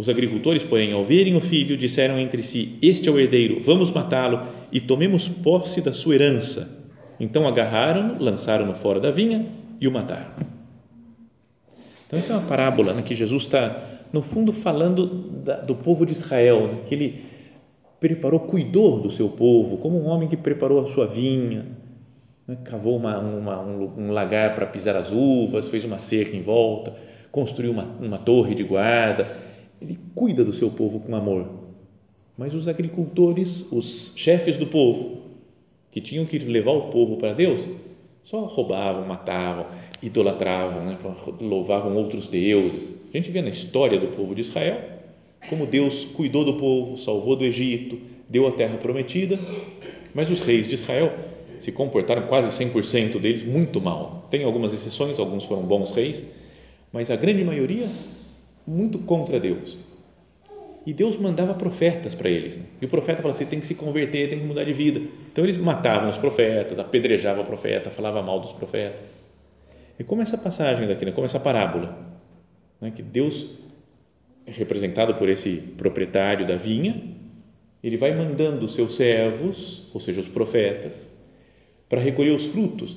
Os 0.00 0.08
agricultores, 0.08 0.64
porém, 0.64 0.94
ao 0.94 1.04
verem 1.04 1.36
o 1.36 1.42
filho, 1.42 1.76
disseram 1.76 2.18
entre 2.18 2.42
si: 2.42 2.78
Este 2.80 3.10
é 3.10 3.12
o 3.12 3.20
herdeiro, 3.20 3.60
vamos 3.60 3.90
matá-lo 3.90 4.46
e 4.72 4.80
tomemos 4.80 5.28
posse 5.28 5.82
da 5.82 5.92
sua 5.92 6.14
herança. 6.14 6.88
Então 7.20 7.46
agarraram-no, 7.46 8.18
lançaram-no 8.18 8.74
fora 8.74 8.98
da 8.98 9.10
vinha 9.10 9.46
e 9.78 9.86
o 9.86 9.92
mataram. 9.92 10.30
Então, 12.06 12.18
essa 12.18 12.32
é 12.32 12.36
uma 12.36 12.46
parábola 12.46 12.94
né, 12.94 13.02
que 13.02 13.14
Jesus 13.14 13.42
está, 13.42 13.78
no 14.10 14.22
fundo, 14.22 14.54
falando 14.54 15.06
da, 15.44 15.56
do 15.56 15.74
povo 15.74 16.06
de 16.06 16.12
Israel, 16.12 16.68
né, 16.68 16.78
que 16.86 16.94
ele 16.94 17.22
preparou, 18.00 18.40
cuidou 18.40 19.02
do 19.02 19.10
seu 19.10 19.28
povo, 19.28 19.76
como 19.76 20.00
um 20.00 20.06
homem 20.06 20.30
que 20.30 20.36
preparou 20.36 20.82
a 20.82 20.88
sua 20.88 21.06
vinha, 21.06 21.66
né, 22.48 22.56
cavou 22.64 22.96
uma, 22.96 23.18
uma, 23.18 23.60
um, 23.60 23.92
um 23.98 24.12
lagar 24.12 24.54
para 24.54 24.64
pisar 24.64 24.96
as 24.96 25.12
uvas, 25.12 25.68
fez 25.68 25.84
uma 25.84 25.98
cerca 25.98 26.34
em 26.34 26.40
volta, 26.40 26.94
construiu 27.30 27.70
uma, 27.70 27.84
uma 27.84 28.16
torre 28.16 28.54
de 28.54 28.64
guarda 28.64 29.49
ele 29.80 29.98
cuida 30.14 30.44
do 30.44 30.52
seu 30.52 30.70
povo 30.70 31.00
com 31.00 31.14
amor. 31.14 31.46
Mas 32.36 32.54
os 32.54 32.68
agricultores, 32.68 33.66
os 33.70 34.12
chefes 34.16 34.56
do 34.56 34.66
povo, 34.66 35.18
que 35.90 36.00
tinham 36.00 36.24
que 36.24 36.38
levar 36.38 36.72
o 36.72 36.90
povo 36.90 37.16
para 37.16 37.32
Deus, 37.32 37.62
só 38.24 38.44
roubavam, 38.44 39.06
matavam, 39.06 39.66
idolatravam, 40.02 40.84
né? 40.84 40.98
louvavam 41.40 41.96
outros 41.96 42.26
deuses. 42.26 43.08
A 43.12 43.16
gente 43.16 43.30
vê 43.30 43.42
na 43.42 43.50
história 43.50 43.98
do 43.98 44.08
povo 44.08 44.34
de 44.34 44.42
Israel 44.42 45.00
como 45.48 45.66
Deus 45.66 46.04
cuidou 46.04 46.44
do 46.44 46.54
povo, 46.54 46.98
salvou 46.98 47.34
do 47.34 47.44
Egito, 47.44 47.98
deu 48.28 48.46
a 48.46 48.52
terra 48.52 48.76
prometida, 48.76 49.38
mas 50.14 50.30
os 50.30 50.42
reis 50.42 50.68
de 50.68 50.74
Israel 50.74 51.12
se 51.58 51.72
comportaram 51.72 52.26
quase 52.26 52.64
100% 52.64 53.18
deles 53.18 53.42
muito 53.42 53.80
mal. 53.80 54.28
Tem 54.30 54.44
algumas 54.44 54.72
exceções, 54.72 55.18
alguns 55.18 55.44
foram 55.44 55.62
bons 55.62 55.92
reis, 55.92 56.24
mas 56.92 57.10
a 57.10 57.16
grande 57.16 57.44
maioria 57.44 57.88
muito 58.66 58.98
contra 59.00 59.40
Deus. 59.40 59.78
E 60.86 60.94
Deus 60.94 61.16
mandava 61.16 61.54
profetas 61.54 62.14
para 62.14 62.30
eles. 62.30 62.58
E 62.80 62.84
o 62.84 62.88
profeta 62.88 63.20
falava: 63.20 63.36
você 63.36 63.44
tem 63.44 63.60
que 63.60 63.66
se 63.66 63.74
converter, 63.74 64.30
tem 64.30 64.40
que 64.40 64.46
mudar 64.46 64.64
de 64.64 64.72
vida. 64.72 65.00
Então 65.30 65.44
eles 65.44 65.56
matavam 65.56 66.08
os 66.08 66.16
profetas, 66.16 66.78
apedrejavam 66.78 67.42
o 67.42 67.46
profeta, 67.46 67.90
falava 67.90 68.22
mal 68.22 68.40
dos 68.40 68.52
profetas. 68.52 69.08
E 69.98 70.04
como 70.04 70.22
essa 70.22 70.38
passagem 70.38 70.88
daqui, 70.88 71.04
né? 71.04 71.12
como 71.12 71.26
essa 71.26 71.38
parábola, 71.38 71.96
né? 72.80 72.90
que 72.90 73.02
Deus 73.02 73.58
é 74.46 74.52
representado 74.52 75.14
por 75.14 75.28
esse 75.28 75.56
proprietário 75.76 76.46
da 76.46 76.56
vinha, 76.56 77.14
ele 77.82 77.96
vai 77.96 78.14
mandando 78.14 78.64
os 78.64 78.74
seus 78.74 78.94
servos, 78.94 79.90
ou 79.92 80.00
seja, 80.00 80.20
os 80.20 80.28
profetas, 80.28 81.10
para 81.88 82.00
recolher 82.00 82.30
os 82.30 82.46
frutos. 82.46 82.96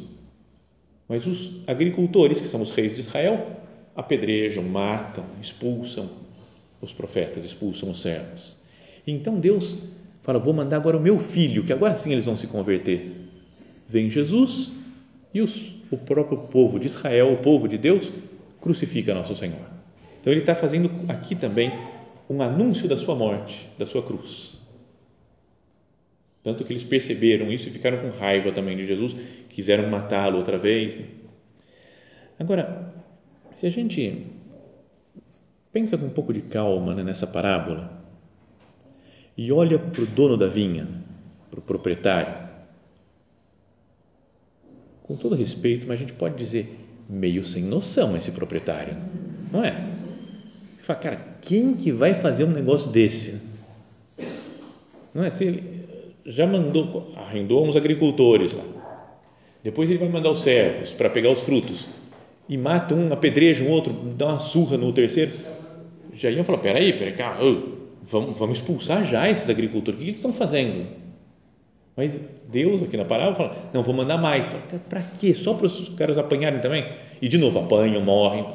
Mas 1.07 1.27
os 1.27 1.67
agricultores, 1.67 2.39
que 2.39 2.47
são 2.47 2.61
os 2.61 2.71
reis 2.71 2.95
de 2.95 3.01
Israel, 3.01 3.62
apedrejam, 3.95 4.63
matam, 4.63 5.23
expulsam 5.41 6.09
os 6.81 6.91
profetas, 6.91 7.43
expulsam 7.43 7.89
os 7.89 8.01
servos. 8.01 8.55
Então 9.05 9.39
Deus 9.39 9.77
fala: 10.21 10.39
Vou 10.39 10.53
mandar 10.53 10.77
agora 10.77 10.97
o 10.97 11.01
meu 11.01 11.19
filho, 11.19 11.63
que 11.63 11.73
agora 11.73 11.95
sim 11.95 12.11
eles 12.11 12.25
vão 12.25 12.37
se 12.37 12.47
converter. 12.47 13.11
Vem 13.87 14.09
Jesus 14.09 14.71
e 15.33 15.41
os, 15.41 15.73
o 15.91 15.97
próprio 15.97 16.37
povo 16.37 16.79
de 16.79 16.87
Israel, 16.87 17.33
o 17.33 17.37
povo 17.37 17.67
de 17.67 17.77
Deus, 17.77 18.09
crucifica 18.61 19.13
nosso 19.13 19.35
Senhor. 19.35 19.59
Então 20.21 20.31
ele 20.31 20.39
está 20.41 20.55
fazendo 20.55 20.89
aqui 21.09 21.35
também 21.35 21.71
um 22.29 22.41
anúncio 22.41 22.87
da 22.87 22.97
sua 22.97 23.15
morte, 23.15 23.67
da 23.77 23.85
sua 23.85 24.01
cruz. 24.01 24.53
Tanto 26.43 26.63
que 26.65 26.73
eles 26.73 26.83
perceberam 26.83 27.51
isso 27.51 27.69
e 27.69 27.71
ficaram 27.71 27.99
com 27.99 28.09
raiva 28.17 28.51
também 28.51 28.75
de 28.75 28.85
Jesus, 28.85 29.15
quiseram 29.49 29.89
matá-lo 29.89 30.37
outra 30.37 30.57
vez. 30.57 30.99
Agora, 32.37 32.93
se 33.53 33.67
a 33.67 33.69
gente 33.69 34.25
pensa 35.71 35.97
com 35.97 36.05
um 36.05 36.09
pouco 36.09 36.33
de 36.33 36.41
calma 36.41 36.93
né, 36.93 37.03
nessa 37.03 37.27
parábola 37.27 38.03
e 39.37 39.51
olha 39.51 39.79
para 39.79 40.01
o 40.01 40.05
dono 40.05 40.37
da 40.37 40.47
vinha, 40.47 40.87
para 41.49 41.59
o 41.59 41.63
proprietário, 41.63 42.33
com 45.03 45.15
todo 45.15 45.35
respeito, 45.35 45.87
mas 45.87 45.97
a 45.97 46.01
gente 46.01 46.13
pode 46.13 46.35
dizer 46.35 46.79
meio 47.09 47.43
sem 47.43 47.63
noção 47.63 48.15
esse 48.15 48.31
proprietário, 48.31 48.95
não 49.51 49.63
é? 49.63 49.71
Você 50.77 50.83
fala, 50.83 50.99
cara, 50.99 51.37
quem 51.41 51.75
que 51.75 51.91
vai 51.91 52.13
fazer 52.13 52.45
um 52.45 52.51
negócio 52.51 52.91
desse? 52.91 53.41
Não 55.13 55.23
é? 55.23 55.29
Se 55.29 55.43
ele 55.43 55.85
já 56.25 56.47
mandou, 56.47 57.13
arrendou 57.15 57.67
uns 57.67 57.75
agricultores 57.75 58.53
lá, 58.53 58.63
depois 59.63 59.89
ele 59.89 59.99
vai 59.99 60.09
mandar 60.09 60.31
os 60.31 60.41
servos 60.41 60.91
para 60.91 61.09
pegar 61.09 61.31
os 61.31 61.41
frutos 61.41 61.87
e 62.47 62.57
mata 62.57 62.93
um, 62.93 63.13
apedreja 63.13 63.63
um 63.63 63.69
outro, 63.69 63.93
dá 63.93 64.27
uma 64.27 64.39
surra 64.39 64.77
no 64.77 64.91
terceiro, 64.91 65.31
já 66.13 66.29
iam 66.29 66.43
falar: 66.43 66.59
peraí, 66.59 66.93
peraí, 66.93 67.13
cara, 67.13 67.37
vamos, 68.03 68.37
vamos 68.37 68.57
expulsar 68.59 69.05
já 69.05 69.29
esses 69.29 69.49
agricultores, 69.49 69.99
o 69.99 70.03
que 70.03 70.09
eles 70.09 70.17
estão 70.17 70.33
fazendo? 70.33 70.85
Mas 71.95 72.17
Deus, 72.51 72.81
aqui 72.81 72.97
na 72.97 73.05
parábola, 73.05 73.35
fala: 73.35 73.55
não, 73.73 73.83
vou 73.83 73.93
mandar 73.93 74.17
mais. 74.17 74.51
Para 74.89 75.01
quê? 75.19 75.35
Só 75.35 75.53
para 75.53 75.67
os 75.67 75.89
caras 75.89 76.17
apanharem 76.17 76.59
também? 76.59 76.85
E 77.21 77.27
de 77.27 77.37
novo, 77.37 77.59
apanham, 77.59 78.01
morrem. 78.01 78.45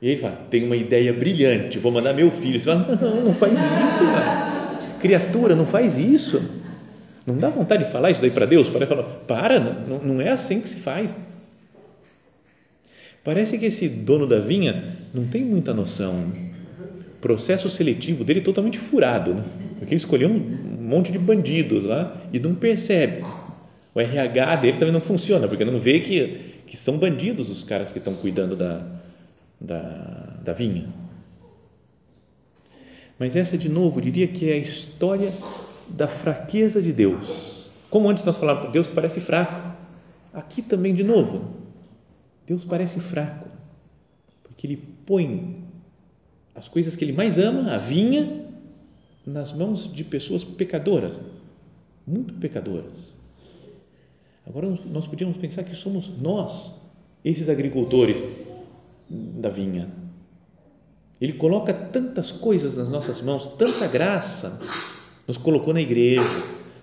E 0.00 0.10
ele 0.10 0.18
fala: 0.18 0.38
tem 0.50 0.64
uma 0.64 0.76
ideia 0.76 1.12
brilhante, 1.12 1.78
vou 1.78 1.90
mandar 1.90 2.12
meu 2.12 2.30
filho. 2.30 2.60
Você 2.60 2.66
fala: 2.70 2.98
não, 3.00 3.24
não 3.24 3.34
faz 3.34 3.54
isso, 3.54 4.04
cara. 4.04 4.56
Criatura, 5.00 5.54
não 5.54 5.66
faz 5.66 5.96
isso. 5.98 6.42
Não 7.26 7.36
dá 7.36 7.48
vontade 7.48 7.84
de 7.84 7.90
falar 7.90 8.10
isso 8.10 8.20
daí 8.20 8.30
para 8.30 8.46
Deus? 8.46 8.68
Para 8.68 8.86
falar: 8.86 9.02
para, 9.02 9.58
não, 9.58 9.98
não 9.98 10.20
é 10.20 10.28
assim 10.28 10.60
que 10.60 10.68
se 10.68 10.80
faz. 10.80 11.16
Parece 13.26 13.58
que 13.58 13.66
esse 13.66 13.88
dono 13.88 14.24
da 14.24 14.38
vinha 14.38 14.96
não 15.12 15.26
tem 15.26 15.44
muita 15.44 15.74
noção. 15.74 16.32
O 17.16 17.20
processo 17.20 17.68
seletivo 17.68 18.22
dele 18.22 18.38
é 18.38 18.42
totalmente 18.42 18.78
furado, 18.78 19.34
né? 19.34 19.42
porque 19.80 19.94
ele 19.94 20.00
escolheu 20.00 20.30
um 20.30 20.80
monte 20.80 21.10
de 21.10 21.18
bandidos 21.18 21.82
lá 21.82 22.22
e 22.32 22.38
não 22.38 22.54
percebe. 22.54 23.24
O 23.92 24.00
RH 24.00 24.56
dele 24.56 24.78
também 24.78 24.92
não 24.92 25.00
funciona, 25.00 25.48
porque 25.48 25.64
não 25.64 25.76
vê 25.76 25.98
que, 25.98 26.38
que 26.68 26.76
são 26.76 26.98
bandidos 26.98 27.50
os 27.50 27.64
caras 27.64 27.90
que 27.90 27.98
estão 27.98 28.14
cuidando 28.14 28.54
da, 28.54 28.80
da, 29.60 30.36
da 30.44 30.52
vinha. 30.52 30.86
Mas 33.18 33.34
essa, 33.34 33.58
de 33.58 33.68
novo, 33.68 34.00
diria 34.00 34.28
que 34.28 34.48
é 34.48 34.52
a 34.52 34.58
história 34.58 35.32
da 35.88 36.06
fraqueza 36.06 36.80
de 36.80 36.92
Deus. 36.92 37.88
Como 37.90 38.08
antes 38.08 38.22
nós 38.22 38.38
falávamos, 38.38 38.70
Deus 38.70 38.86
parece 38.86 39.20
fraco. 39.20 39.74
Aqui 40.32 40.62
também, 40.62 40.94
de 40.94 41.02
novo, 41.02 41.65
Deus 42.46 42.64
parece 42.64 43.00
fraco, 43.00 43.48
porque 44.44 44.66
Ele 44.66 44.76
põe 45.04 45.64
as 46.54 46.68
coisas 46.68 46.94
que 46.94 47.04
Ele 47.04 47.12
mais 47.12 47.38
ama, 47.38 47.72
a 47.72 47.78
vinha, 47.78 48.46
nas 49.26 49.52
mãos 49.52 49.92
de 49.92 50.04
pessoas 50.04 50.44
pecadoras, 50.44 51.20
muito 52.06 52.34
pecadoras. 52.34 53.14
Agora, 54.46 54.68
nós 54.86 55.06
podíamos 55.08 55.36
pensar 55.36 55.64
que 55.64 55.74
somos 55.74 56.08
nós, 56.18 56.74
esses 57.24 57.48
agricultores 57.48 58.22
da 59.10 59.48
vinha. 59.48 59.90
Ele 61.20 61.32
coloca 61.32 61.74
tantas 61.74 62.30
coisas 62.30 62.76
nas 62.76 62.88
nossas 62.88 63.20
mãos, 63.20 63.48
tanta 63.56 63.88
graça, 63.88 64.60
nos 65.26 65.36
colocou 65.36 65.74
na 65.74 65.80
igreja, 65.80 66.28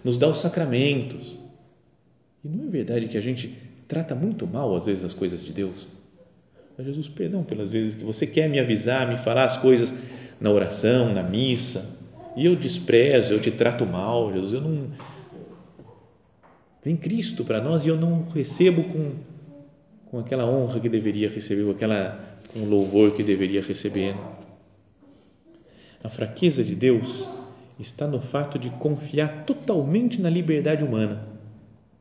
nos 0.03 0.17
dá 0.17 0.27
os 0.27 0.41
sacramentos. 0.41 1.37
E 2.43 2.49
não 2.49 2.65
é 2.65 2.69
verdade 2.69 3.07
que 3.07 3.17
a 3.17 3.21
gente 3.21 3.57
trata 3.83 4.15
muito 4.15 4.47
mal 4.47 4.75
às 4.75 4.85
vezes 4.85 5.03
as 5.03 5.13
coisas 5.13 5.43
de 5.43 5.53
Deus. 5.53 5.87
Mas 6.77 6.87
Jesus, 6.87 7.07
perdão 7.07 7.43
pelas 7.43 7.71
vezes 7.71 7.95
que 7.95 8.03
você 8.03 8.25
quer 8.25 8.49
me 8.49 8.59
avisar, 8.59 9.07
me 9.07 9.17
falar 9.17 9.45
as 9.45 9.57
coisas 9.57 9.93
na 10.41 10.49
oração, 10.49 11.13
na 11.13 11.21
missa, 11.21 11.99
e 12.35 12.45
eu 12.45 12.55
desprezo, 12.55 13.33
eu 13.33 13.39
te 13.39 13.51
trato 13.51 13.85
mal, 13.85 14.33
Jesus, 14.33 14.53
eu 14.53 14.61
não 14.61 14.87
vem 16.83 16.97
Cristo 16.97 17.45
para 17.45 17.61
nós 17.61 17.85
e 17.85 17.89
eu 17.89 17.95
não 17.95 18.27
recebo 18.29 18.83
com 18.83 19.11
com 20.13 20.19
aquela 20.19 20.45
honra 20.45 20.79
que 20.79 20.87
deveria 20.87 21.27
receber, 21.27 21.63
com 21.63 21.71
aquela 21.71 22.37
com 22.53 22.65
louvor 22.65 23.15
que 23.15 23.23
deveria 23.23 23.63
receber. 23.63 24.15
A 26.03 26.07
fraqueza 26.07 26.63
de 26.63 26.75
Deus 26.75 27.27
está 27.79 28.05
no 28.05 28.21
fato 28.21 28.59
de 28.59 28.69
confiar 28.69 29.43
totalmente 29.43 30.21
na 30.21 30.29
liberdade 30.29 30.83
humana. 30.83 31.27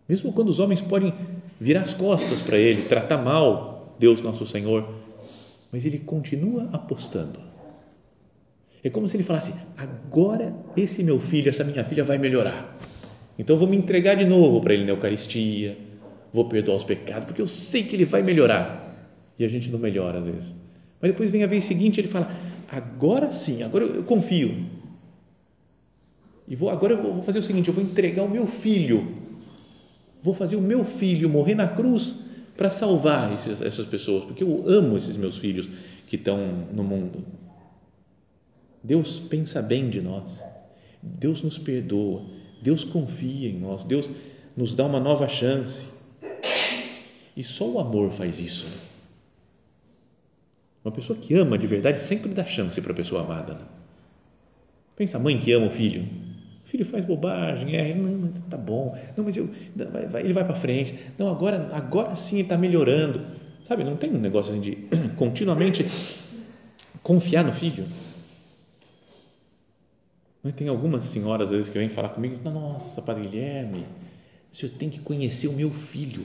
Mesmo 0.07 0.31
quando 0.31 0.51
os 0.51 0.59
homens 0.59 0.83
podem 0.83 1.15
virar 1.61 1.83
as 1.83 1.95
costas 1.95 2.41
para 2.41 2.59
ele, 2.59 2.83
tratar 2.83 3.19
mal 3.19 3.97
Deus 3.99 4.21
nosso 4.21 4.45
Senhor, 4.45 4.89
mas 5.71 5.87
ele 5.87 5.99
continua 5.99 6.69
apostando. 6.73 7.39
É 8.83 8.91
como 8.91 9.09
se 9.09 9.17
ele 9.17 9.23
falasse: 9.23 9.55
agora 9.77 10.55
esse 10.77 11.03
meu 11.05 11.21
filho, 11.21 11.49
essa 11.49 11.65
minha 11.65 11.85
filha 11.85 12.05
vai 12.05 12.19
melhorar. 12.19 12.77
Então 13.39 13.57
vou 13.57 13.69
me 13.69 13.77
entregar 13.77 14.17
de 14.17 14.25
novo 14.25 14.61
para 14.61 14.75
ele 14.75 14.85
na 14.85 14.91
Eucaristia, 14.91 15.79
vou 16.33 16.47
perdoar 16.47 16.77
os 16.77 16.85
pecados, 16.85 17.25
porque 17.25 17.41
eu 17.41 17.47
sei 17.47 17.85
que 17.85 17.97
ele 17.97 18.05
vai 18.05 18.23
melhorar. 18.23 18.81
E 19.39 19.45
a 19.45 19.49
gente 19.49 19.71
não 19.71 19.79
melhora 19.79 20.19
às 20.19 20.25
vezes. 20.25 20.55
Mas 21.01 21.11
depois 21.11 21.31
vem 21.31 21.43
a 21.43 21.47
vez 21.47 21.65
seguinte, 21.65 22.01
ele 22.01 22.09
fala: 22.09 22.31
agora 22.69 23.33
sim, 23.33 23.63
agora 23.63 23.85
eu, 23.85 23.95
eu 23.97 24.03
confio. 24.03 24.55
E 26.47 26.57
vou 26.57 26.71
agora 26.71 26.95
eu 26.95 27.03
vou 27.03 27.23
fazer 27.23 27.39
o 27.39 27.43
seguinte, 27.43 27.69
eu 27.69 27.75
vou 27.75 27.83
entregar 27.83 28.25
o 28.25 28.29
meu 28.29 28.47
filho 28.47 29.32
vou 30.23 30.33
fazer 30.33 30.57
o 30.57 30.63
meu 30.63 30.85
filho 30.85 31.29
morrer 31.29 31.55
na 31.55 31.67
cruz 31.67 32.21
para 32.57 32.71
salvar 32.71 33.33
esses, 33.33 33.61
essas 33.61 33.87
pessoas, 33.87 34.25
porque 34.25 34.45
eu 34.45 34.69
amo 34.69 34.97
esses 34.97 35.17
meus 35.17 35.39
filhos 35.39 35.69
que 36.07 36.17
estão 36.17 36.39
no 36.73 36.85
mundo. 36.85 37.25
Deus 38.83 39.19
pensa 39.19 39.61
bem 39.61 39.91
de 39.91 40.01
nós, 40.01 40.39
Deus 41.03 41.43
nos 41.43 41.59
perdoa, 41.59 42.23
Deus 42.63 42.85
confia 42.85 43.49
em 43.49 43.59
nós, 43.59 43.85
Deus 43.85 44.11
nos 44.57 44.75
dá 44.75 44.85
uma 44.85 45.01
nova 45.01 45.29
chance. 45.29 45.87
E 47.37 47.43
só 47.43 47.69
o 47.69 47.79
amor 47.79 48.13
faz 48.13 48.39
isso. 48.39 48.67
Uma 50.85 50.93
pessoa 50.93 51.19
que 51.19 51.35
ama 51.35 51.57
de 51.57 51.67
verdade 51.67 52.03
sempre 52.03 52.33
dá 52.33 52.45
chance 52.45 52.81
para 52.81 52.93
a 52.93 52.97
pessoa 52.97 53.23
amada. 53.23 53.59
Pensa 54.95 55.17
a 55.17 55.21
mãe 55.21 55.39
que 55.41 55.53
ama 55.53 55.67
o 55.67 55.71
filho 55.71 56.07
filho 56.73 56.87
faz 56.87 57.05
bobagem, 57.05 57.77
é, 57.77 57.95
não, 57.95 58.19
mas 58.19 58.41
tá 58.49 58.57
bom, 58.57 58.97
não, 59.15 59.25
mas 59.25 59.37
eu, 59.37 59.47
vai, 59.77 60.07
vai, 60.07 60.23
ele 60.23 60.33
vai 60.33 60.43
para 60.43 60.55
frente, 60.55 60.99
não, 61.19 61.29
agora, 61.29 61.69
agora 61.75 62.17
sim 62.17 62.37
ele 62.37 62.45
está 62.45 62.57
melhorando, 62.57 63.21
sabe, 63.69 63.85
não 63.85 63.95
tem 63.95 64.11
um 64.11 64.19
negócio 64.19 64.53
assim 64.53 64.61
de 64.63 64.79
continuamente 65.17 65.85
confiar 67.03 67.45
no 67.45 67.53
filho, 67.53 67.85
mas 70.43 70.55
tem 70.55 70.67
algumas 70.67 71.05
senhoras 71.05 71.51
às 71.51 71.55
vezes 71.55 71.69
que 71.69 71.79
vêm 71.79 71.91
falar 71.91 72.09
comigo, 72.09 72.39
nossa, 72.43 73.03
Padre 73.03 73.29
Guilherme, 73.29 73.85
o 74.51 74.57
senhor 74.57 74.73
tem 74.73 74.89
que 74.89 75.01
conhecer 75.01 75.49
o 75.49 75.53
meu 75.53 75.71
filho, 75.71 76.23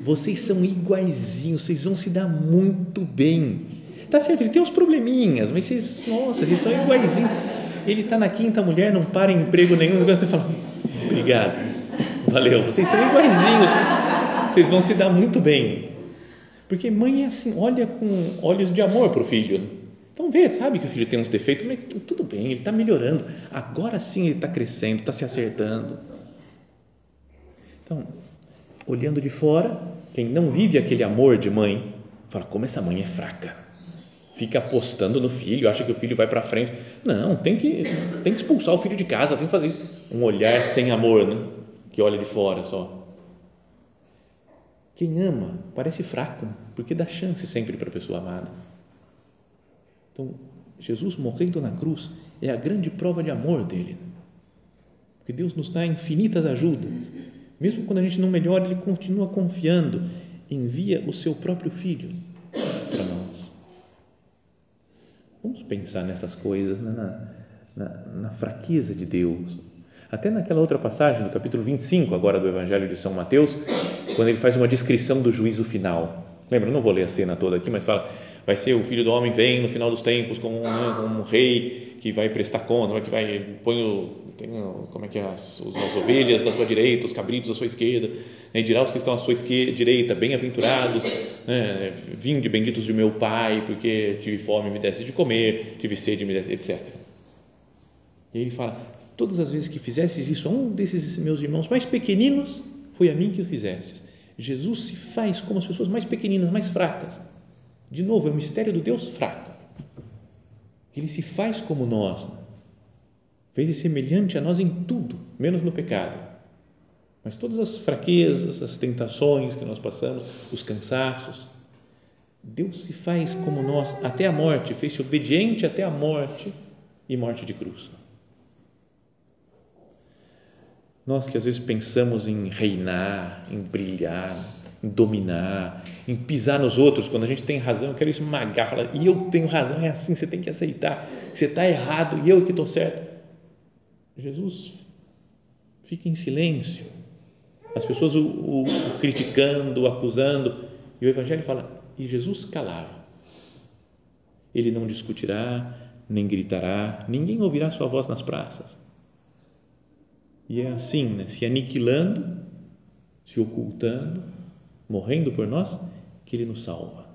vocês 0.00 0.38
são 0.38 0.64
iguaizinhos, 0.64 1.62
vocês 1.62 1.82
vão 1.82 1.96
se 1.96 2.10
dar 2.10 2.28
muito 2.28 3.00
bem, 3.00 3.66
tá 4.08 4.20
certo, 4.20 4.42
ele 4.42 4.50
tem 4.50 4.62
uns 4.62 4.70
probleminhas, 4.70 5.50
mas 5.50 5.64
vocês, 5.64 6.06
nossa, 6.06 6.46
vocês 6.46 6.60
são 6.60 6.70
iguaizinhos, 6.70 7.32
ele 7.86 8.02
está 8.02 8.18
na 8.18 8.28
quinta 8.28 8.62
mulher, 8.62 8.92
não 8.92 9.04
para 9.04 9.32
em 9.32 9.42
emprego 9.42 9.76
nenhum, 9.76 10.04
você 10.04 10.26
fala, 10.26 10.48
obrigado, 11.04 11.58
valeu, 12.28 12.64
vocês 12.64 12.88
são 12.88 13.00
iguaizinhos, 13.08 13.70
vocês 14.50 14.68
vão 14.68 14.82
se 14.82 14.94
dar 14.94 15.10
muito 15.10 15.40
bem. 15.40 15.90
Porque 16.68 16.90
mãe 16.90 17.24
é 17.24 17.26
assim, 17.26 17.54
olha 17.58 17.86
com 17.86 18.30
olhos 18.40 18.72
de 18.72 18.80
amor 18.80 19.10
para 19.10 19.20
o 19.20 19.24
filho. 19.24 19.60
Então 20.14 20.30
vê, 20.30 20.48
sabe 20.48 20.78
que 20.78 20.86
o 20.86 20.88
filho 20.88 21.06
tem 21.06 21.18
uns 21.18 21.28
defeitos, 21.28 21.66
mas 21.66 21.78
tudo 22.06 22.22
bem, 22.22 22.46
ele 22.46 22.54
está 22.54 22.72
melhorando. 22.72 23.24
Agora 23.50 23.98
sim 24.00 24.26
ele 24.26 24.36
está 24.36 24.48
crescendo, 24.48 25.00
está 25.00 25.12
se 25.12 25.24
acertando. 25.24 25.98
Então, 27.84 28.04
olhando 28.86 29.20
de 29.20 29.28
fora, 29.28 29.80
quem 30.14 30.26
não 30.26 30.50
vive 30.50 30.78
aquele 30.78 31.02
amor 31.02 31.36
de 31.36 31.50
mãe, 31.50 31.94
fala, 32.28 32.44
como 32.44 32.64
essa 32.64 32.80
mãe 32.80 33.02
é 33.02 33.06
fraca. 33.06 33.54
Fica 34.34 34.58
apostando 34.58 35.20
no 35.20 35.28
filho, 35.28 35.68
acha 35.68 35.84
que 35.84 35.92
o 35.92 35.94
filho 35.94 36.16
vai 36.16 36.26
para 36.26 36.42
frente. 36.42 36.72
Não, 37.04 37.36
tem 37.36 37.56
que, 37.56 37.84
tem 38.22 38.32
que 38.32 38.40
expulsar 38.40 38.74
o 38.74 38.78
filho 38.78 38.96
de 38.96 39.04
casa, 39.04 39.36
tem 39.36 39.46
que 39.46 39.52
fazer 39.52 39.68
isso. 39.68 39.78
Um 40.10 40.22
olhar 40.22 40.62
sem 40.62 40.90
amor, 40.90 41.26
né? 41.26 41.62
que 41.92 42.00
olha 42.00 42.18
de 42.18 42.24
fora 42.24 42.64
só. 42.64 43.06
Quem 44.94 45.22
ama 45.22 45.58
parece 45.74 46.02
fraco, 46.02 46.46
porque 46.74 46.94
dá 46.94 47.06
chance 47.06 47.46
sempre 47.46 47.76
para 47.76 47.88
a 47.88 47.92
pessoa 47.92 48.18
amada. 48.18 48.50
Então, 50.12 50.34
Jesus 50.78 51.16
morrendo 51.16 51.60
na 51.60 51.70
cruz 51.70 52.10
é 52.40 52.50
a 52.50 52.56
grande 52.56 52.90
prova 52.90 53.22
de 53.22 53.30
amor 53.30 53.64
dele. 53.64 53.96
Porque 55.18 55.32
Deus 55.32 55.54
nos 55.54 55.68
dá 55.68 55.86
infinitas 55.86 56.44
ajudas. 56.44 57.12
Mesmo 57.60 57.84
quando 57.84 57.98
a 57.98 58.02
gente 58.02 58.20
não 58.20 58.28
melhora, 58.28 58.64
Ele 58.64 58.74
continua 58.76 59.28
confiando. 59.28 60.02
Envia 60.50 61.02
o 61.06 61.12
seu 61.12 61.34
próprio 61.34 61.70
Filho 61.70 62.14
para 62.90 63.04
nós. 63.04 63.52
Vamos 65.42 65.62
pensar 65.62 66.04
nessas 66.04 66.34
coisas, 66.36 66.80
né? 66.80 66.92
na, 67.76 67.84
na, 67.84 68.12
na 68.14 68.30
fraqueza 68.30 68.94
de 68.94 69.04
Deus. 69.04 69.58
Até 70.10 70.30
naquela 70.30 70.60
outra 70.60 70.78
passagem, 70.78 71.24
do 71.24 71.30
capítulo 71.30 71.62
25, 71.62 72.14
agora 72.14 72.38
do 72.38 72.46
Evangelho 72.46 72.88
de 72.88 72.96
São 72.96 73.12
Mateus, 73.12 73.56
quando 74.14 74.28
ele 74.28 74.36
faz 74.36 74.56
uma 74.56 74.68
descrição 74.68 75.20
do 75.20 75.32
juízo 75.32 75.64
final. 75.64 76.38
Lembra? 76.50 76.70
Não 76.70 76.82
vou 76.82 76.92
ler 76.92 77.04
a 77.04 77.08
cena 77.08 77.34
toda 77.34 77.56
aqui, 77.56 77.70
mas 77.70 77.82
fala: 77.82 78.08
vai 78.46 78.54
ser 78.54 78.74
o 78.74 78.84
filho 78.84 79.02
do 79.02 79.10
homem 79.10 79.32
vem 79.32 79.62
no 79.62 79.68
final 79.68 79.90
dos 79.90 80.02
tempos 80.02 80.38
como 80.38 80.58
um, 80.58 80.62
né, 80.62 81.18
um 81.18 81.22
rei 81.22 81.96
que 82.00 82.12
vai 82.12 82.28
prestar 82.28 82.60
conta, 82.60 83.00
que 83.00 83.08
vai 83.08 83.56
põe 83.64 83.82
o, 83.82 84.10
tem, 84.36 84.50
como 84.90 85.04
é 85.04 85.08
que 85.08 85.18
é 85.18 85.22
as, 85.22 85.62
as 85.62 85.96
ovelhas 85.96 86.42
da 86.42 86.52
sua 86.52 86.66
direita, 86.66 87.06
os 87.06 87.12
cabritos 87.12 87.48
da 87.48 87.54
sua 87.54 87.66
esquerda, 87.66 88.08
né, 88.08 88.60
e 88.60 88.62
dirá 88.62 88.82
os 88.82 88.90
que 88.90 88.98
estão 88.98 89.14
à 89.14 89.18
sua 89.18 89.32
esquerda, 89.32 89.72
direita, 89.72 90.14
bem-aventurados, 90.14 91.04
né, 91.46 91.90
vinde 92.18 92.48
benditos 92.48 92.84
de 92.84 92.92
meu 92.92 93.12
Pai, 93.12 93.64
porque 93.66 94.18
tive 94.20 94.38
fome 94.38 94.70
me 94.70 94.78
desse 94.78 95.04
de 95.04 95.12
comer, 95.12 95.76
tive 95.78 95.96
sede 95.96 96.24
me 96.24 96.32
desse, 96.32 96.52
etc. 96.52 96.80
E 98.34 98.40
ele 98.40 98.50
fala: 98.50 98.80
todas 99.16 99.40
as 99.40 99.52
vezes 99.52 99.68
que 99.68 99.78
fizestes 99.78 100.28
isso 100.28 100.48
a 100.48 100.50
um 100.50 100.70
desses 100.70 101.18
meus 101.18 101.40
irmãos 101.42 101.68
mais 101.68 101.84
pequeninos, 101.84 102.62
foi 102.92 103.10
a 103.10 103.14
mim 103.14 103.30
que 103.30 103.40
o 103.40 103.44
fizestes. 103.44 104.04
Jesus 104.38 104.84
se 104.84 104.96
faz 104.96 105.40
como 105.40 105.58
as 105.58 105.66
pessoas 105.66 105.88
mais 105.88 106.04
pequeninas, 106.04 106.50
mais 106.50 106.68
fracas. 106.68 107.20
De 107.90 108.02
novo, 108.02 108.28
é 108.28 108.30
o 108.30 108.34
mistério 108.34 108.72
do 108.72 108.80
Deus 108.80 109.16
fraco. 109.16 109.50
Ele 110.96 111.08
se 111.08 111.22
faz 111.22 111.60
como 111.60 111.86
nós. 111.86 112.26
Fez 113.52 113.76
semelhante 113.76 114.38
a 114.38 114.40
nós 114.40 114.58
em 114.60 114.68
tudo, 114.68 115.20
menos 115.38 115.62
no 115.62 115.70
pecado. 115.70 116.31
Mas 117.24 117.36
todas 117.36 117.58
as 117.58 117.78
fraquezas, 117.78 118.62
as 118.62 118.78
tentações 118.78 119.54
que 119.54 119.64
nós 119.64 119.78
passamos, 119.78 120.24
os 120.52 120.62
cansaços, 120.62 121.46
Deus 122.42 122.84
se 122.84 122.92
faz 122.92 123.34
como 123.34 123.62
nós 123.62 124.04
até 124.04 124.26
a 124.26 124.32
morte, 124.32 124.74
fez-se 124.74 125.00
obediente 125.00 125.64
até 125.64 125.84
a 125.84 125.90
morte 125.90 126.52
e 127.08 127.16
morte 127.16 127.44
de 127.44 127.54
cruz. 127.54 127.90
Nós 131.06 131.28
que 131.28 131.38
às 131.38 131.44
vezes 131.44 131.60
pensamos 131.60 132.26
em 132.26 132.48
reinar, 132.48 133.46
em 133.50 133.60
brilhar, 133.60 134.36
em 134.82 134.88
dominar, 134.88 135.84
em 136.08 136.16
pisar 136.16 136.58
nos 136.58 136.78
outros, 136.78 137.08
quando 137.08 137.24
a 137.24 137.26
gente 137.26 137.44
tem 137.44 137.58
razão, 137.58 137.90
eu 137.90 137.94
quero 137.94 138.10
esmagar, 138.10 138.68
falar, 138.68 138.90
e 138.94 139.06
eu 139.06 139.28
tenho 139.30 139.46
razão, 139.46 139.80
é 139.80 139.88
assim, 139.88 140.14
você 140.14 140.26
tem 140.26 140.40
que 140.40 140.50
aceitar, 140.50 141.08
você 141.32 141.46
está 141.46 141.68
errado 141.68 142.20
e 142.24 142.30
eu 142.30 142.44
que 142.44 142.50
estou 142.50 142.66
certo. 142.66 143.10
Jesus 144.16 144.74
fica 145.84 146.08
em 146.08 146.14
silêncio, 146.14 146.84
as 147.74 147.84
pessoas 147.84 148.14
o, 148.14 148.26
o, 148.26 148.62
o 148.64 148.98
criticando, 149.00 149.82
o 149.82 149.86
acusando, 149.86 150.64
e 151.00 151.06
o 151.06 151.08
Evangelho 151.08 151.42
fala, 151.42 151.82
e 151.98 152.06
Jesus 152.06 152.44
calava. 152.44 153.02
Ele 154.54 154.70
não 154.70 154.86
discutirá, 154.86 155.74
nem 156.08 156.26
gritará, 156.26 157.04
ninguém 157.08 157.40
ouvirá 157.40 157.70
sua 157.70 157.86
voz 157.86 158.06
nas 158.06 158.22
praças 158.22 158.82
e 160.52 160.60
é 160.60 160.68
assim, 160.68 161.06
né? 161.06 161.26
se 161.26 161.46
aniquilando, 161.46 162.40
se 163.24 163.40
ocultando, 163.40 164.22
morrendo 164.86 165.32
por 165.32 165.46
nós, 165.46 165.80
que 166.26 166.36
Ele 166.36 166.44
nos 166.44 166.62
salva. 166.62 167.06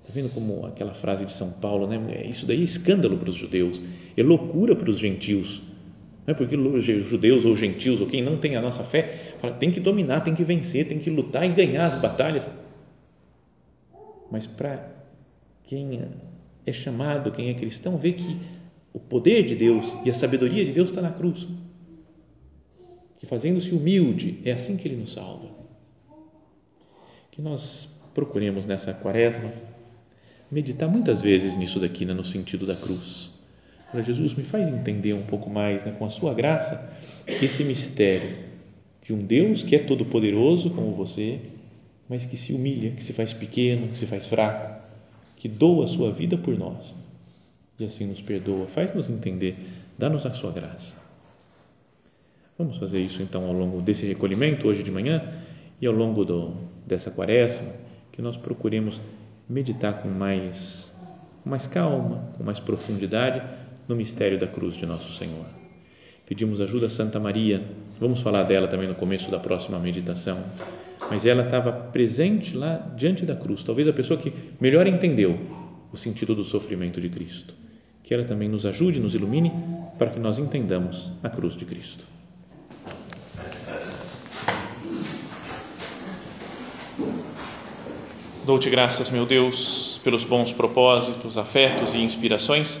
Está 0.00 0.14
vendo 0.14 0.32
como 0.32 0.64
aquela 0.64 0.94
frase 0.94 1.26
de 1.26 1.32
São 1.34 1.52
Paulo, 1.60 1.86
né? 1.86 2.26
Isso 2.26 2.46
daí 2.46 2.62
é 2.62 2.64
escândalo 2.64 3.18
para 3.18 3.28
os 3.28 3.36
judeus, 3.36 3.82
é 4.16 4.22
loucura 4.22 4.74
para 4.74 4.88
os 4.88 4.98
gentios. 4.98 5.60
Não 6.28 6.34
é 6.34 6.36
porque 6.36 6.58
judeus 7.00 7.46
ou 7.46 7.56
gentios 7.56 8.02
ou 8.02 8.06
quem 8.06 8.20
não 8.22 8.36
tem 8.36 8.54
a 8.54 8.60
nossa 8.60 8.84
fé, 8.84 9.32
fala, 9.40 9.54
tem 9.54 9.72
que 9.72 9.80
dominar, 9.80 10.20
tem 10.20 10.34
que 10.34 10.44
vencer, 10.44 10.86
tem 10.86 10.98
que 10.98 11.08
lutar 11.08 11.42
e 11.46 11.48
ganhar 11.48 11.86
as 11.86 11.94
batalhas. 11.94 12.50
Mas 14.30 14.46
para 14.46 14.92
quem 15.64 16.02
é 16.66 16.70
chamado, 16.70 17.32
quem 17.32 17.48
é 17.48 17.54
cristão, 17.54 17.96
vê 17.96 18.12
que 18.12 18.36
o 18.92 19.00
poder 19.00 19.42
de 19.42 19.54
Deus 19.54 19.96
e 20.04 20.10
a 20.10 20.12
sabedoria 20.12 20.66
de 20.66 20.72
Deus 20.72 20.90
está 20.90 21.00
na 21.00 21.10
cruz 21.12 21.48
que 23.16 23.24
fazendo-se 23.24 23.72
humilde, 23.72 24.38
é 24.44 24.52
assim 24.52 24.76
que 24.76 24.86
Ele 24.86 24.96
nos 24.96 25.14
salva. 25.14 25.48
Que 27.30 27.40
nós 27.40 28.00
procuremos 28.12 28.66
nessa 28.66 28.92
quaresma 28.92 29.50
meditar 30.52 30.90
muitas 30.90 31.22
vezes 31.22 31.56
nisso 31.56 31.80
daqui, 31.80 32.04
né, 32.04 32.12
no 32.12 32.22
sentido 32.22 32.66
da 32.66 32.76
cruz. 32.76 33.37
Para 33.90 34.02
Jesus, 34.02 34.34
me 34.34 34.44
faz 34.44 34.68
entender 34.68 35.14
um 35.14 35.22
pouco 35.22 35.48
mais, 35.48 35.84
né, 35.84 35.94
com 35.98 36.04
a 36.04 36.10
Sua 36.10 36.34
graça, 36.34 36.92
esse 37.26 37.64
mistério 37.64 38.36
de 39.02 39.12
um 39.12 39.24
Deus 39.24 39.62
que 39.62 39.74
é 39.74 39.78
todo-poderoso 39.78 40.70
como 40.70 40.92
você, 40.92 41.40
mas 42.08 42.24
que 42.24 42.36
se 42.36 42.52
humilha, 42.52 42.90
que 42.90 43.02
se 43.02 43.12
faz 43.12 43.32
pequeno, 43.32 43.88
que 43.88 43.98
se 43.98 44.06
faz 44.06 44.26
fraco, 44.26 44.82
que 45.36 45.48
doa 45.48 45.84
a 45.84 45.88
sua 45.88 46.12
vida 46.12 46.36
por 46.36 46.56
nós 46.58 46.94
e 47.78 47.84
assim 47.84 48.06
nos 48.06 48.20
perdoa. 48.20 48.66
Faz-nos 48.66 49.08
entender, 49.08 49.56
dá-nos 49.96 50.26
a 50.26 50.34
Sua 50.34 50.50
graça. 50.50 50.96
Vamos 52.58 52.76
fazer 52.76 53.00
isso 53.00 53.22
então 53.22 53.46
ao 53.46 53.52
longo 53.52 53.80
desse 53.80 54.04
recolhimento, 54.04 54.66
hoje 54.66 54.82
de 54.82 54.90
manhã, 54.90 55.22
e 55.80 55.86
ao 55.86 55.92
longo 55.92 56.24
do, 56.24 56.54
dessa 56.84 57.10
quaresma, 57.12 57.72
que 58.10 58.20
nós 58.20 58.36
procuremos 58.36 59.00
meditar 59.48 60.02
com 60.02 60.08
mais, 60.08 60.92
com 61.44 61.50
mais 61.50 61.68
calma, 61.68 62.32
com 62.36 62.42
mais 62.42 62.58
profundidade 62.58 63.40
no 63.88 63.96
mistério 63.96 64.38
da 64.38 64.46
cruz 64.46 64.76
de 64.76 64.84
nosso 64.84 65.12
Senhor. 65.12 65.46
Pedimos 66.26 66.60
ajuda 66.60 66.86
a 66.86 66.90
Santa 66.90 67.18
Maria, 67.18 67.64
vamos 67.98 68.20
falar 68.20 68.42
dela 68.42 68.68
também 68.68 68.86
no 68.86 68.94
começo 68.94 69.30
da 69.30 69.38
próxima 69.38 69.78
meditação, 69.78 70.38
mas 71.10 71.24
ela 71.24 71.42
estava 71.42 71.72
presente 71.72 72.54
lá 72.54 72.76
diante 72.94 73.24
da 73.24 73.34
cruz, 73.34 73.64
talvez 73.64 73.88
a 73.88 73.92
pessoa 73.94 74.20
que 74.20 74.30
melhor 74.60 74.86
entendeu 74.86 75.40
o 75.90 75.96
sentido 75.96 76.34
do 76.34 76.44
sofrimento 76.44 77.00
de 77.00 77.08
Cristo. 77.08 77.54
Que 78.04 78.12
ela 78.12 78.24
também 78.24 78.48
nos 78.48 78.66
ajude, 78.66 79.00
nos 79.00 79.14
ilumine, 79.14 79.50
para 79.98 80.10
que 80.10 80.18
nós 80.18 80.38
entendamos 80.38 81.10
a 81.22 81.30
cruz 81.30 81.56
de 81.56 81.64
Cristo. 81.64 82.04
Dou-te 88.44 88.70
graças, 88.70 89.10
meu 89.10 89.26
Deus, 89.26 90.00
pelos 90.02 90.24
bons 90.24 90.52
propósitos, 90.52 91.36
afetos 91.36 91.94
e 91.94 91.98
inspirações 91.98 92.80